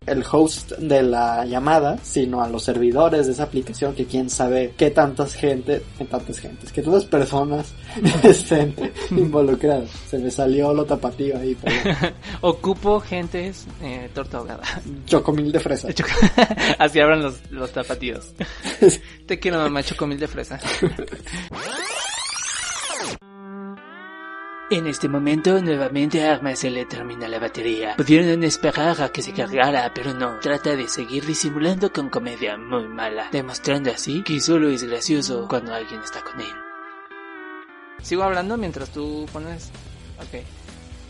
El 0.06 0.24
host 0.30 0.74
de 0.74 1.02
la 1.02 1.46
llamada, 1.46 1.98
sino 2.04 2.42
a 2.42 2.50
los 2.50 2.64
servidores 2.64 3.26
de 3.26 3.34
esa 3.34 3.44
aplicación 3.44 3.94
que 3.94 4.06
quién 4.06 4.30
sabe 4.30 4.74
qué 4.78 4.92
tantas 4.92 5.34
gente, 5.34 5.84
qué 5.98 6.06
tantas 6.06 6.40
gentes, 6.40 6.72
que 6.72 6.82
tantas 6.82 7.06
personas 7.06 7.74
estén 8.24 8.76
involucradas. 9.12 9.90
Se 10.08 10.18
me 10.18 10.32
salió 10.32 10.74
lo 10.74 10.86
tapatío 10.86 11.38
ahí, 11.38 11.56
pero 11.62 11.76
Ocupo 12.42 13.00
gentes, 13.00 13.66
eh, 13.82 14.10
torta 14.14 14.38
ahogada. 14.38 14.64
chocomil 15.06 15.52
de 15.52 15.60
fresa. 15.60 15.88
Así 16.80 17.00
abran 17.00 17.22
los, 17.22 17.36
los 17.52 17.72
tapatíos. 17.72 18.34
Te 19.26 19.40
quiero 19.40 19.58
mamá, 19.58 19.84
chocomil 19.84 20.20
de 20.20 20.28
fresa. 20.28 20.60
En 24.72 24.88
este 24.88 25.08
momento 25.08 25.62
nuevamente 25.62 26.24
a 26.24 26.34
Arma 26.34 26.56
se 26.56 26.72
le 26.72 26.86
termina 26.86 27.28
la 27.28 27.38
batería. 27.38 27.96
Pudieron 27.98 28.44
esperar 28.44 29.00
a 29.00 29.10
que 29.10 29.22
se 29.22 29.32
cargara, 29.32 29.92
pero 29.94 30.12
no. 30.16 30.40
Trata 30.40 30.76
de 30.76 30.88
seguir 30.88 31.24
disimulando 31.24 31.94
con 31.94 32.10
comedia 32.10 32.58
muy 32.58 32.88
mala, 32.88 33.30
demostrando 33.32 33.92
así 33.92 34.24
que 34.24 34.42
solo 34.42 34.70
es 34.70 34.84
gracioso 34.84 35.46
cuando 35.48 35.72
alguien 35.72 36.02
está 36.02 36.24
con 36.24 36.42
él. 36.42 36.54
¿Sigo 38.02 38.24
hablando 38.24 38.58
mientras 38.58 38.90
tú 38.90 39.28
pones? 39.32 39.70
Ok. 40.18 40.42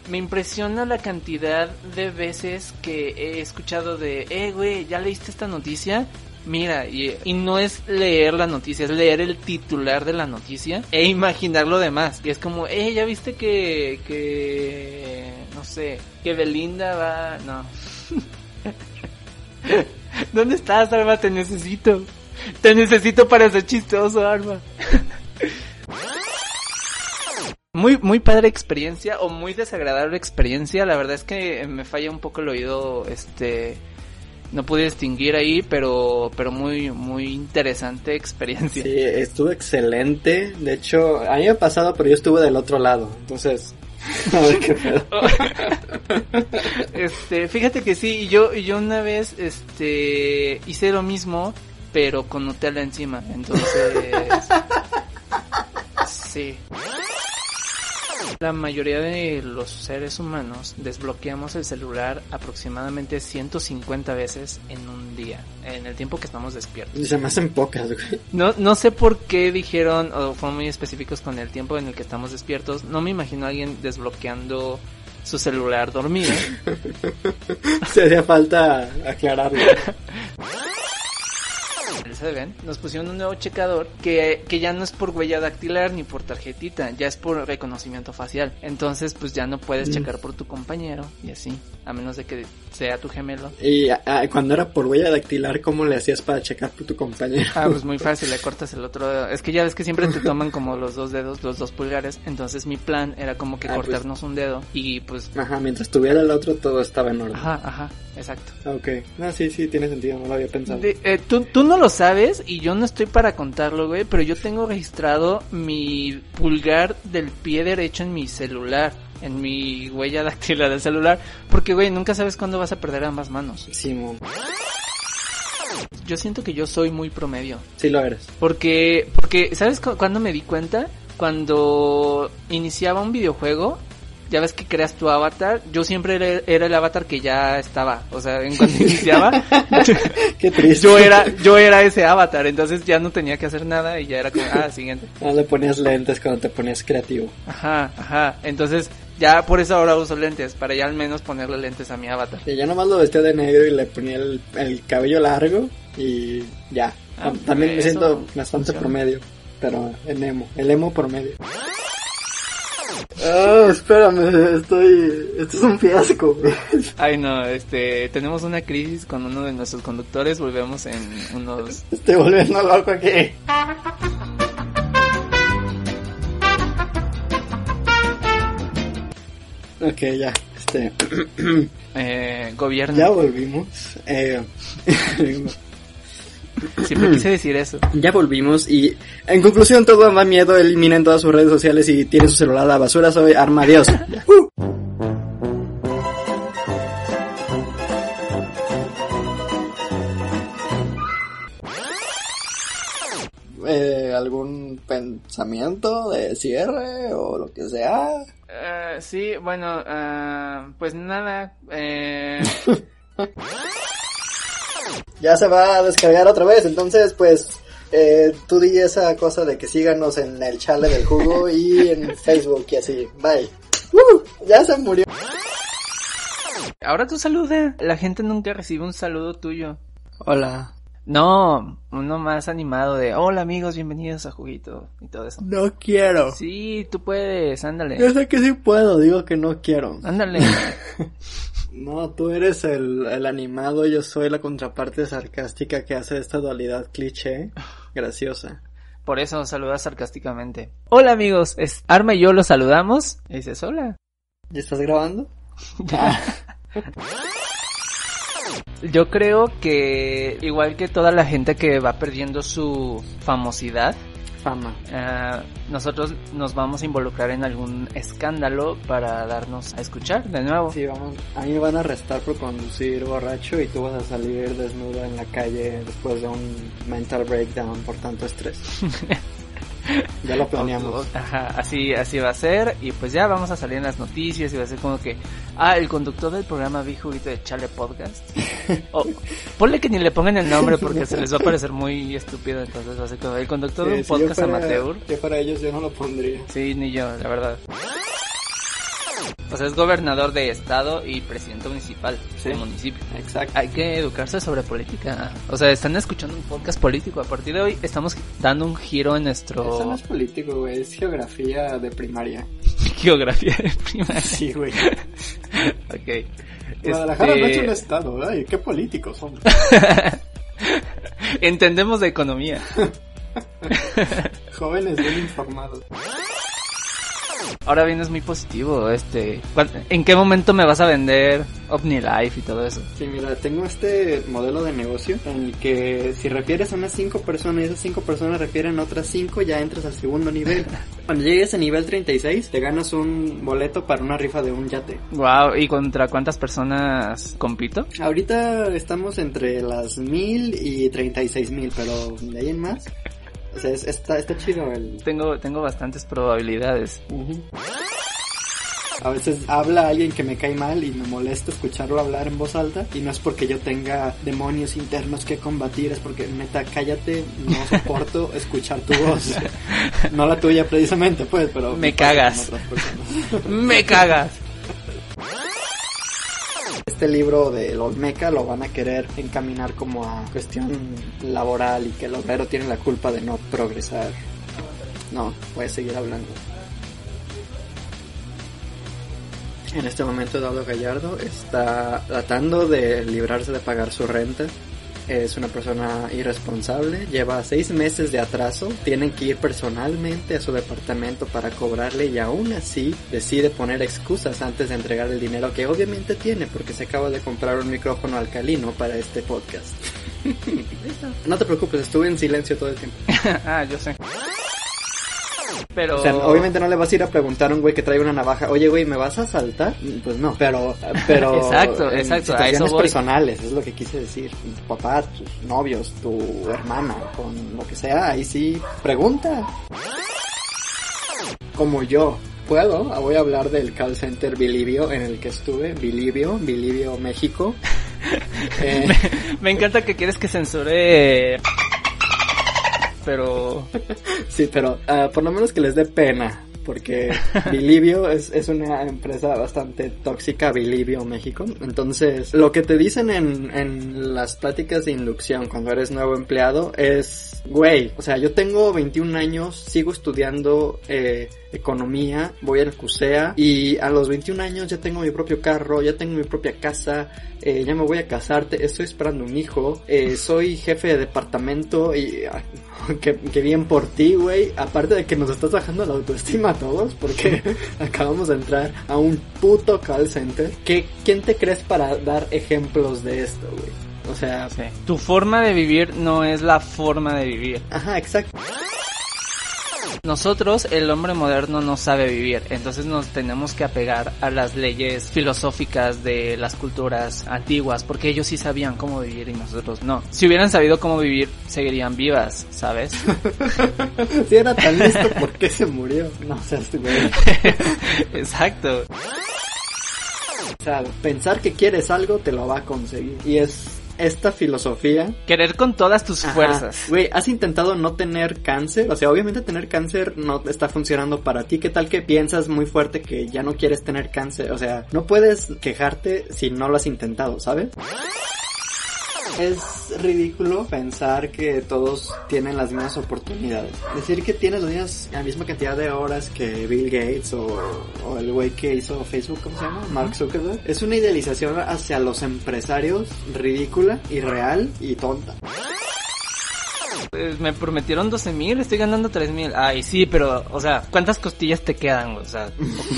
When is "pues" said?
89.13-89.33, 97.69-97.83, 103.75-103.87, 105.01-105.31, 210.77-210.93, 217.13-217.59, 282.91-283.11, 371.25-371.49, 420.03-420.17, 547.11-547.39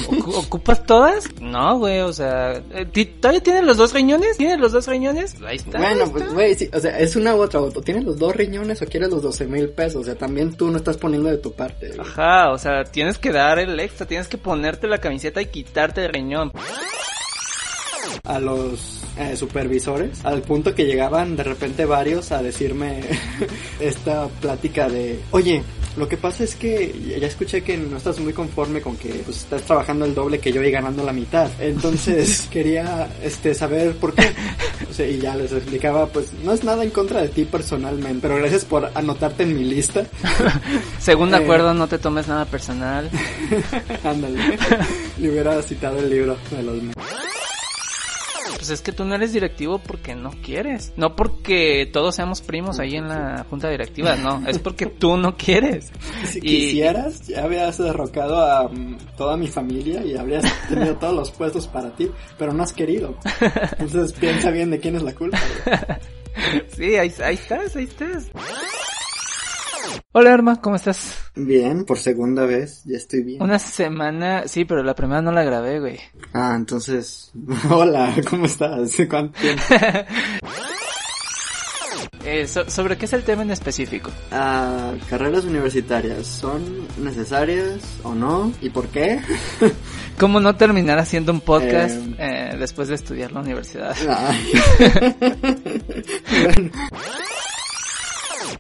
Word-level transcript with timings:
¿ocu- 0.08 0.36
¿ocupas 0.46 0.84
todas? 0.86 1.26
No, 1.42 1.78
güey, 1.78 2.00
o 2.02 2.14
sea, 2.14 2.54
eh, 2.72 2.86
¿ti- 2.92 3.06
¿todavía 3.06 3.42
tienes 3.42 3.64
los 3.64 3.78
dos 3.78 3.94
riñones? 3.94 4.38
¿Tienes 4.38 4.60
los 4.60 4.72
dos 4.72 4.88
riñones? 4.88 5.36
Ahí 5.46 5.58
está. 5.58 5.78
Bueno, 5.78 6.06
ahí 6.06 6.10
pues, 6.12 6.34
güey, 6.34 6.56
sí, 6.56 6.70
o 6.74 6.80
sea, 6.80 6.98
es 7.00 7.16
una 7.16 7.36
u 7.36 7.42
otra. 7.42 7.60
O 7.62 7.72
tienes 7.82 8.04
los 8.04 8.18
dos 8.18 8.36
riñones 8.36 8.82
o 8.82 8.86
quieres 8.86 9.10
los 9.10 9.22
12 9.22 9.46
mil 9.46 9.70
pesos. 9.70 10.02
O 10.02 10.06
sea, 10.06 10.16
también 10.16 10.54
tú 10.56 10.70
no 10.70 10.78
estás 10.78 10.98
poniendo 10.98 11.30
de 11.30 11.38
tu 11.38 11.54
parte. 11.54 11.88
güey. 11.90 12.00
Ajá, 12.00 12.52
o 12.52 12.58
sea, 12.58 12.84
tienes 12.84 13.18
que 13.18 13.32
dar 13.32 13.60
el 13.60 13.80
extra, 13.80 14.06
tienes 14.08 14.28
que 14.28 14.38
ponerte 14.38 14.88
la 14.88 14.98
camiseta 15.00 15.42
y 15.42 15.48
quitarte 15.48 16.06
el 16.06 16.14
riñón. 16.14 16.52
A 18.24 18.40
los 18.40 19.02
eh, 19.18 19.36
supervisores, 19.36 20.24
al 20.24 20.42
punto 20.42 20.74
que 20.76 20.86
llegaban 20.86 21.36
de 21.36 21.44
repente 21.44 21.86
varios 21.86 22.32
a 22.32 22.42
decirme 22.42 23.02
esta 23.80 24.28
plática 24.28 24.90
de, 24.90 25.20
oye, 25.32 25.64
lo 25.98 26.08
que 26.08 26.16
pasa 26.18 26.44
es 26.44 26.56
que 26.56 26.94
ya 27.20 27.26
escuché 27.26 27.64
que 27.64 27.76
no 27.76 27.98
estás 27.98 28.20
muy 28.20 28.32
conforme 28.32 28.82
con 28.82 28.96
que 28.98 29.10
pues, 29.26 29.38
estás 29.38 29.64
trabajando 29.64 30.06
el 30.06 30.14
doble 30.14 30.40
que 30.40 30.52
yo 30.52 30.62
y 30.62 30.70
ganando 30.70 31.04
la 31.04 31.12
mitad. 31.12 31.50
Entonces 31.60 32.48
quería 32.52 33.10
este 33.24 33.56
saber 33.56 33.96
por 33.96 34.14
qué. 34.14 34.32
O 34.88 34.94
sea, 34.94 35.08
y 35.08 35.18
ya 35.18 35.36
les 35.36 35.52
explicaba, 35.52 36.06
pues 36.06 36.34
no 36.44 36.54
es 36.54 36.64
nada 36.64 36.84
en 36.84 36.92
contra 36.92 37.22
de 37.22 37.30
ti 37.30 37.46
personalmente, 37.46 38.20
pero 38.22 38.36
gracias 38.36 38.64
por 38.64 38.92
anotarte 38.94 39.42
en 39.44 39.56
mi 39.58 39.64
lista. 39.64 40.06
Según 41.00 41.34
Eh. 41.34 41.38
acuerdo, 41.38 41.74
no 41.74 41.88
te 41.88 41.98
tomes 41.98 42.28
nada 42.28 42.46
personal. 42.46 43.10
Ándale. 44.04 44.60
Le 45.18 45.32
hubiera 45.32 45.60
citado 45.64 45.98
el 45.98 46.10
libro 46.12 46.38
de 46.52 46.62
los 46.62 46.76
Pues 48.68 48.80
es 48.82 48.84
que 48.84 48.92
tú 48.92 49.06
no 49.06 49.16
eres 49.16 49.32
directivo 49.32 49.80
porque 49.80 50.14
no 50.14 50.30
quieres. 50.44 50.92
No 50.98 51.16
porque 51.16 51.90
todos 51.94 52.16
seamos 52.16 52.42
primos 52.42 52.80
ahí 52.80 52.96
en 52.96 53.08
la 53.08 53.46
junta 53.50 53.70
directiva, 53.70 54.18
no. 54.18 54.46
Es 54.46 54.60
porque 54.60 54.86
tú 55.00 55.16
no 55.16 55.38
quieres. 55.38 55.90
Si 56.26 56.40
Y- 56.40 56.42
quisieras, 56.42 57.26
ya 57.28 57.46
habrías 57.46 57.78
derrocado 57.78 58.42
a 58.42 58.68
mm, 58.68 58.98
toda 59.16 59.38
mi 59.38 59.48
familia 59.48 60.04
y 60.04 60.18
habrías 60.18 60.44
tenido 60.68 60.96
todos 60.98 61.16
los 61.16 61.32
puestos 61.32 61.66
para 61.68 61.96
ti, 61.96 62.12
pero 62.38 62.52
no 62.52 62.62
has 62.62 62.74
querido. 62.74 63.16
Entonces 63.80 64.12
piensa 64.12 64.52
bien 64.52 64.70
de 64.70 64.80
quién 64.82 64.98
es 64.98 65.04
la 65.04 65.16
culpa. 65.16 65.40
Sí, 66.76 66.96
ahí, 66.96 67.12
ahí 67.24 67.34
estás, 67.34 67.76
ahí 67.76 67.86
estás. 67.86 68.30
Hola, 70.12 70.34
Arma, 70.34 70.62
¿cómo 70.62 70.76
estás? 70.76 71.16
Bien, 71.36 71.86
por 71.86 71.98
segunda 72.00 72.46
vez, 72.46 72.82
ya 72.86 72.98
estoy 72.98 73.24
bien. 73.24 73.42
Una 73.42 73.60
semana, 73.60 74.48
sí, 74.48 74.66
pero 74.66 74.84
la 74.84 74.96
primera 74.96 75.22
no 75.22 75.32
la 75.32 75.44
grabé, 75.44 75.80
güey. 75.80 76.00
Ah, 76.34 76.54
entonces, 76.56 77.32
hola, 77.70 78.14
¿cómo 78.30 78.46
estás? 78.46 78.92
¿Cuánto 79.10 79.40
tiempo? 79.40 79.64
Eh, 82.30 82.46
so- 82.46 82.70
¿Sobre 82.70 82.98
qué 82.98 83.06
es 83.06 83.14
el 83.14 83.24
tema 83.24 83.44
en 83.44 83.52
específico? 83.52 84.12
Ah, 84.32 84.92
carreras 85.10 85.46
universitarias, 85.46 86.28
¿son 86.28 86.86
necesarias 86.98 87.80
o 88.04 88.14
no? 88.14 88.52
¿Y 88.62 88.70
por 88.70 88.90
qué? 88.90 89.22
¿Cómo 90.20 90.42
no 90.42 90.54
terminar 90.58 91.00
haciendo 91.00 91.32
un 91.32 91.40
podcast 91.40 91.96
Eh, 91.96 92.16
eh, 92.52 92.56
después 92.60 92.90
de 92.90 92.96
estudiar 92.96 93.32
la 93.32 93.40
universidad? 93.40 93.96
Bueno, 96.44 96.70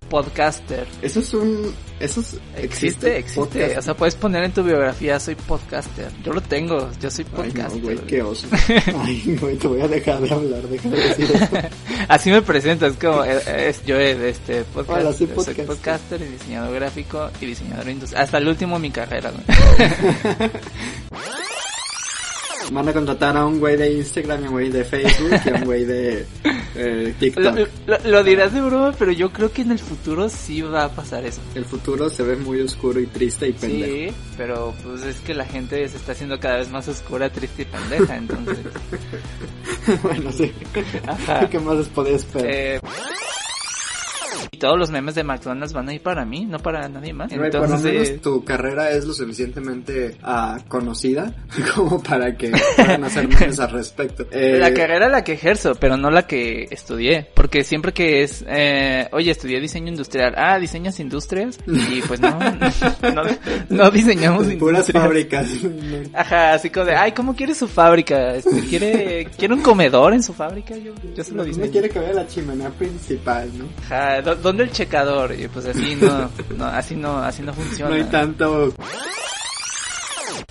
Podcaster. 0.09 0.87
eso 1.01 1.19
es 1.19 1.33
un... 1.33 1.73
Eso 1.99 2.19
es, 2.21 2.37
Existe, 2.55 3.17
existe. 3.17 3.75
O 3.75 3.81
sea, 3.81 3.95
puedes 3.97 4.13
poner 4.13 4.43
en 4.43 4.51
tu 4.51 4.61
biografía, 4.63 5.19
soy 5.19 5.33
podcaster. 5.33 6.11
Yo 6.23 6.31
lo 6.31 6.41
tengo, 6.41 6.89
yo 7.01 7.09
soy 7.09 7.25
Ay, 7.25 7.35
podcaster. 7.35 7.77
no, 7.81 7.83
güey, 7.83 7.97
qué 8.05 8.21
oso. 8.21 8.47
Ay, 8.99 9.37
güey, 9.41 9.55
te 9.57 9.67
voy 9.67 9.81
a 9.81 9.87
dejar 9.87 10.21
de 10.21 10.31
hablar, 10.31 10.61
deja 10.61 10.89
de 10.89 10.95
decir 10.95 11.31
esto. 11.33 11.57
Así 12.07 12.29
me 12.29 12.43
presento, 12.43 12.85
es 12.85 12.93
como, 12.97 13.23
eh, 13.23 13.41
es, 13.69 13.83
yo 13.83 13.97
de 13.97 14.29
este 14.29 14.63
podcast, 14.65 14.99
Hola, 15.01 15.09
soy 15.13 15.25
soy 15.25 15.35
podcaster. 15.35 15.65
podcaster 15.65 16.21
y 16.21 16.25
diseñador 16.25 16.75
gráfico 16.75 17.29
y 17.41 17.45
diseñador 17.47 17.89
industrial. 17.89 18.23
Hasta 18.23 18.37
el 18.37 18.47
último 18.47 18.77
mi 18.77 18.91
carrera, 18.91 19.31
güey. 19.31 19.43
Van 22.71 22.87
a 22.89 22.91
contratar 22.93 23.37
a 23.37 23.45
un 23.45 23.59
güey 23.59 23.77
de 23.77 23.93
Instagram, 23.93 24.43
y 24.43 24.47
un 24.47 24.51
güey 24.51 24.69
de 24.69 24.83
Facebook 24.83 25.31
y 25.45 25.49
a 25.49 25.53
un 25.55 25.63
güey 25.63 25.85
de 25.85 26.25
eh, 26.75 27.07
Lo, 27.13 27.19
TikTok. 27.19 27.55
lo- 27.87 27.97
lo 28.11 28.23
dirás 28.23 28.53
de 28.53 28.61
broma, 28.61 28.93
pero 28.99 29.11
yo 29.13 29.31
creo 29.31 29.51
que 29.53 29.61
en 29.61 29.71
el 29.71 29.79
futuro 29.79 30.27
sí 30.27 30.61
va 30.61 30.83
a 30.83 30.89
pasar 30.89 31.25
eso. 31.25 31.39
El 31.55 31.63
futuro 31.63 32.09
se 32.09 32.23
ve 32.23 32.35
muy 32.35 32.59
oscuro 32.59 32.99
y 32.99 33.07
triste 33.07 33.47
y 33.47 33.53
pendejo. 33.53 34.11
Sí, 34.11 34.15
pero 34.37 34.73
pues 34.83 35.03
es 35.03 35.15
que 35.21 35.33
la 35.33 35.45
gente 35.45 35.87
se 35.87 35.95
está 35.97 36.11
haciendo 36.11 36.39
cada 36.41 36.57
vez 36.57 36.69
más 36.69 36.87
oscura, 36.89 37.29
triste 37.29 37.61
y 37.61 37.65
pendeja, 37.65 38.17
entonces. 38.17 38.57
bueno, 40.03 40.31
sí. 40.31 40.51
Ajá. 41.07 41.49
¿Qué 41.49 41.59
más 41.59 41.77
les 41.77 41.87
podía 41.87 42.15
esperar? 42.17 42.49
Eh, 42.51 42.79
y 44.51 44.57
todos 44.57 44.77
los 44.77 44.91
memes 44.91 45.15
de 45.15 45.23
McDonald's 45.23 45.73
van 45.73 45.89
a 45.89 45.93
ir 45.93 46.01
para 46.01 46.25
mí, 46.25 46.45
no 46.45 46.59
para 46.59 46.87
nadie 46.89 47.13
más. 47.13 47.29
Güey, 47.29 47.51
por 47.51 47.59
lo 47.61 47.65
Entonces, 47.65 48.09
menos 48.09 48.21
tu 48.21 48.43
carrera 48.43 48.91
es 48.91 49.05
lo 49.05 49.13
suficientemente 49.13 50.17
ah, 50.23 50.59
conocida 50.67 51.33
como 51.75 52.01
para 52.01 52.35
que 52.35 52.51
puedan 52.75 53.03
hacer 53.03 53.27
memes 53.27 53.59
al 53.59 53.71
respecto. 53.71 54.25
Eh, 54.37 54.57
La 54.59 54.73
carrera 54.73 55.09
la 55.09 55.23
que 55.23 55.33
ejerzo, 55.33 55.75
pero 55.75 55.97
no 55.97 56.09
la 56.11 56.27
que 56.27 56.67
estudié. 56.69 57.27
Porque 57.33 57.63
siempre 57.63 57.93
que 57.93 58.23
es, 58.23 58.43
eh, 58.47 59.07
oye, 59.11 59.31
estudié 59.31 59.59
diseño 59.59 59.87
industrial. 59.89 60.33
Ah, 60.37 60.59
diseñas 60.59 60.99
industrias. 60.99 61.57
Y 61.65 62.01
pues 62.01 62.19
no, 62.19 62.37
no, 63.13 63.23
no 63.69 63.91
diseñamos 63.91 64.45
Puras 64.55 64.89
industrias. 64.89 65.03
fábricas. 65.03 65.49
Ajá, 66.13 66.53
así 66.53 66.69
como 66.69 66.85
de, 66.85 66.95
ay, 66.95 67.11
¿cómo 67.13 67.35
quiere 67.35 67.55
su 67.55 67.67
fábrica? 67.67 68.35
Este, 68.35 68.59
¿quiere, 68.61 69.27
¿Quiere 69.37 69.53
un 69.53 69.61
comedor 69.61 70.13
en 70.13 70.21
su 70.23 70.33
fábrica? 70.33 70.75
Yo, 70.77 70.93
yo 71.15 71.23
se 71.23 71.31
lo 71.31 71.37
No 71.37 71.43
diseño. 71.45 71.71
quiere 71.71 71.89
que 71.89 71.99
vea 71.99 72.13
la 72.13 72.27
chimenea 72.27 72.69
principal, 72.69 73.49
¿no? 73.57 73.65
Ajá, 73.85 74.21
¿dó- 74.21 74.35
¿dónde 74.41 74.63
el 74.63 74.71
checador? 74.71 75.33
Y 75.39 75.47
pues 75.47 75.65
así 75.65 75.95
no, 75.95 76.29
no, 76.57 76.65
así 76.65 76.95
no, 76.95 77.17
así 77.19 77.41
no 77.41 77.53
funciona. 77.53 77.89
No 77.89 77.95
hay 77.95 78.03
tanto... 78.09 78.73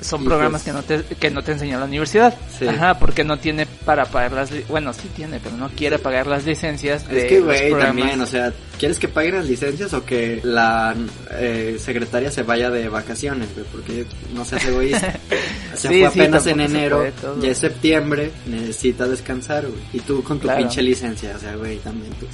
son 0.00 0.24
programas 0.24 0.62
pues- 0.62 0.76
que 0.86 0.96
no 0.96 1.02
te 1.04 1.16
que 1.16 1.30
no 1.30 1.42
te 1.42 1.52
enseña 1.52 1.78
la 1.78 1.84
universidad. 1.86 2.34
Sí. 2.58 2.66
Ajá, 2.68 2.98
porque 2.98 3.24
no 3.24 3.38
tiene 3.38 3.66
para 3.66 4.04
pagar 4.06 4.32
las 4.32 4.50
bueno, 4.68 4.92
sí 4.92 5.08
tiene, 5.14 5.40
pero 5.40 5.56
no 5.56 5.68
quiere 5.70 5.98
pagar 5.98 6.26
las 6.26 6.44
licencias 6.44 7.08
de 7.08 7.18
Es 7.22 7.24
que, 7.24 7.40
güey, 7.40 7.70
también, 7.72 8.20
o 8.20 8.26
sea, 8.26 8.52
¿quieres 8.78 8.98
que 8.98 9.08
paguen 9.08 9.34
las 9.36 9.46
licencias 9.46 9.92
o 9.94 10.04
que 10.04 10.40
la 10.44 10.94
eh, 11.32 11.76
secretaria 11.80 12.30
se 12.30 12.42
vaya 12.42 12.70
de 12.70 12.88
vacaciones, 12.88 13.48
güey? 13.54 13.66
Porque 13.72 14.06
no 14.34 14.44
seas 14.44 14.64
egoísta. 14.66 15.12
Se 15.74 15.88
Sí, 15.88 16.00
fue 16.00 16.10
sí, 16.10 16.20
apenas 16.20 16.46
en 16.46 16.60
enero, 16.60 17.04
ya 17.42 17.50
es 17.50 17.58
septiembre, 17.58 18.30
necesita 18.46 19.06
descansar, 19.06 19.66
güey. 19.66 19.82
Y 19.92 20.00
tú 20.00 20.22
con 20.22 20.38
tu 20.38 20.44
Claro. 20.44 20.58
pinche 20.60 20.80
licencia, 20.80 21.34
o 21.36 21.38
sea, 21.38 21.54
güey, 21.56 21.76
también 21.80 22.12
tú. 22.14 22.26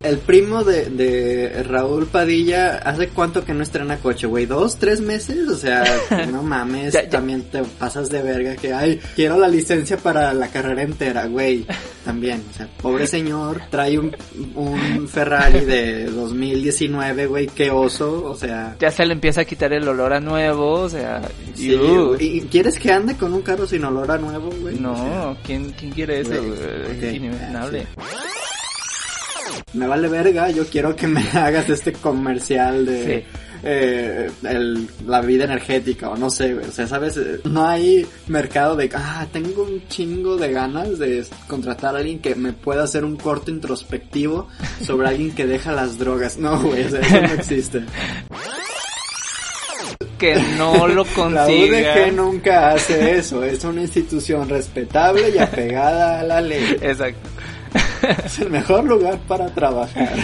El 0.00 0.18
primo 0.18 0.62
de, 0.64 0.86
de 0.86 1.62
Raúl 1.64 2.06
Padilla, 2.06 2.76
¿hace 2.78 3.08
cuánto 3.08 3.44
que 3.44 3.54
no 3.54 3.62
estrena 3.62 3.96
coche, 3.98 4.26
güey? 4.26 4.46
¿Dos, 4.46 4.76
tres 4.76 5.00
meses? 5.00 5.48
O 5.48 5.56
sea, 5.56 5.84
no 6.30 6.42
mames, 6.42 6.92
Ya- 6.94 7.02
ya. 7.04 7.08
también 7.10 7.42
te 7.44 7.62
pasas 7.62 8.08
de 8.10 8.22
verga 8.22 8.56
que, 8.56 8.72
ay, 8.72 9.00
quiero 9.14 9.38
la 9.38 9.48
licencia 9.48 9.96
para 9.96 10.32
la 10.34 10.48
carrera 10.48 10.82
entera, 10.82 11.26
güey. 11.26 11.66
También, 12.04 12.44
o 12.50 12.56
sea, 12.56 12.68
pobre 12.80 13.06
señor, 13.08 13.62
trae 13.70 13.98
un, 13.98 14.14
un 14.54 15.08
Ferrari 15.08 15.64
de 15.64 16.04
2019, 16.04 17.26
güey, 17.26 17.46
qué 17.48 17.70
oso, 17.70 18.24
o 18.24 18.36
sea... 18.36 18.76
Ya 18.78 18.90
se 18.92 19.04
le 19.04 19.12
empieza 19.12 19.40
a 19.40 19.44
quitar 19.44 19.72
el 19.72 19.88
olor 19.88 20.12
a 20.12 20.20
nuevo, 20.20 20.72
o 20.82 20.88
sea, 20.88 21.22
Sí. 21.54 21.76
¿Y 22.20 22.42
quieres 22.42 22.78
que 22.78 22.92
ande 22.92 23.16
con 23.16 23.32
un 23.32 23.42
carro 23.42 23.66
sin 23.66 23.84
olor 23.84 24.10
a 24.10 24.18
nuevo, 24.18 24.50
güey? 24.60 24.74
O 24.76 24.78
sea, 24.78 25.04
no, 25.24 25.36
¿quién, 25.42 25.70
¿quién 25.72 25.90
quiere 25.90 26.20
eso? 26.20 26.30
Güey, 26.30 27.16
inimaginable. 27.16 27.86
Me 29.74 29.86
vale 29.86 30.08
verga, 30.08 30.50
yo 30.50 30.66
quiero 30.66 30.94
que 30.96 31.06
me 31.06 31.20
hagas 31.34 31.68
este 31.68 31.92
comercial 31.92 32.86
de 32.86 33.04
Sí. 33.04 33.24
eh, 33.62 34.30
el- 34.44 34.88
la 35.06 35.20
vida 35.22 35.44
energética 35.44 36.10
o 36.10 36.16
no 36.16 36.30
sé, 36.30 36.54
o 36.54 36.70
sea, 36.70 36.86
sabes, 36.86 37.18
no 37.44 37.66
hay 37.66 38.06
mercado 38.28 38.76
de, 38.76 38.90
ah, 38.94 39.26
tengo 39.32 39.62
un 39.64 39.86
chingo 39.88 40.36
de 40.36 40.52
ganas 40.52 40.98
de 40.98 41.24
contratar 41.48 41.94
a 41.96 41.98
alguien 41.98 42.20
que 42.20 42.34
me 42.34 42.52
pueda 42.52 42.84
hacer 42.84 43.04
un 43.04 43.16
corto 43.16 43.50
introspectivo 43.50 44.48
sobre 44.84 45.08
alguien 45.08 45.34
que 45.34 45.46
deja 45.46 45.72
las 45.72 45.98
drogas. 45.98 46.36
No, 46.38 46.60
güey, 46.62 46.84
o 46.84 46.90
sea, 46.90 47.00
eso 47.00 47.20
no 47.22 47.32
existe. 47.34 47.82
Que 50.18 50.34
no 50.56 50.86
lo 50.88 51.04
La 51.04 51.10
consiga. 51.14 51.94
UDG 52.06 52.12
nunca 52.14 52.72
hace 52.72 53.18
eso, 53.18 53.44
es 53.44 53.62
una 53.64 53.82
institución 53.82 54.48
respetable 54.48 55.30
y 55.34 55.38
apegada 55.38 56.20
a 56.20 56.22
la 56.22 56.40
ley. 56.40 56.76
Exacto. 56.80 57.28
Es 58.24 58.38
el 58.38 58.50
mejor 58.50 58.84
lugar 58.84 59.18
para 59.28 59.46
trabajar. 59.54 60.14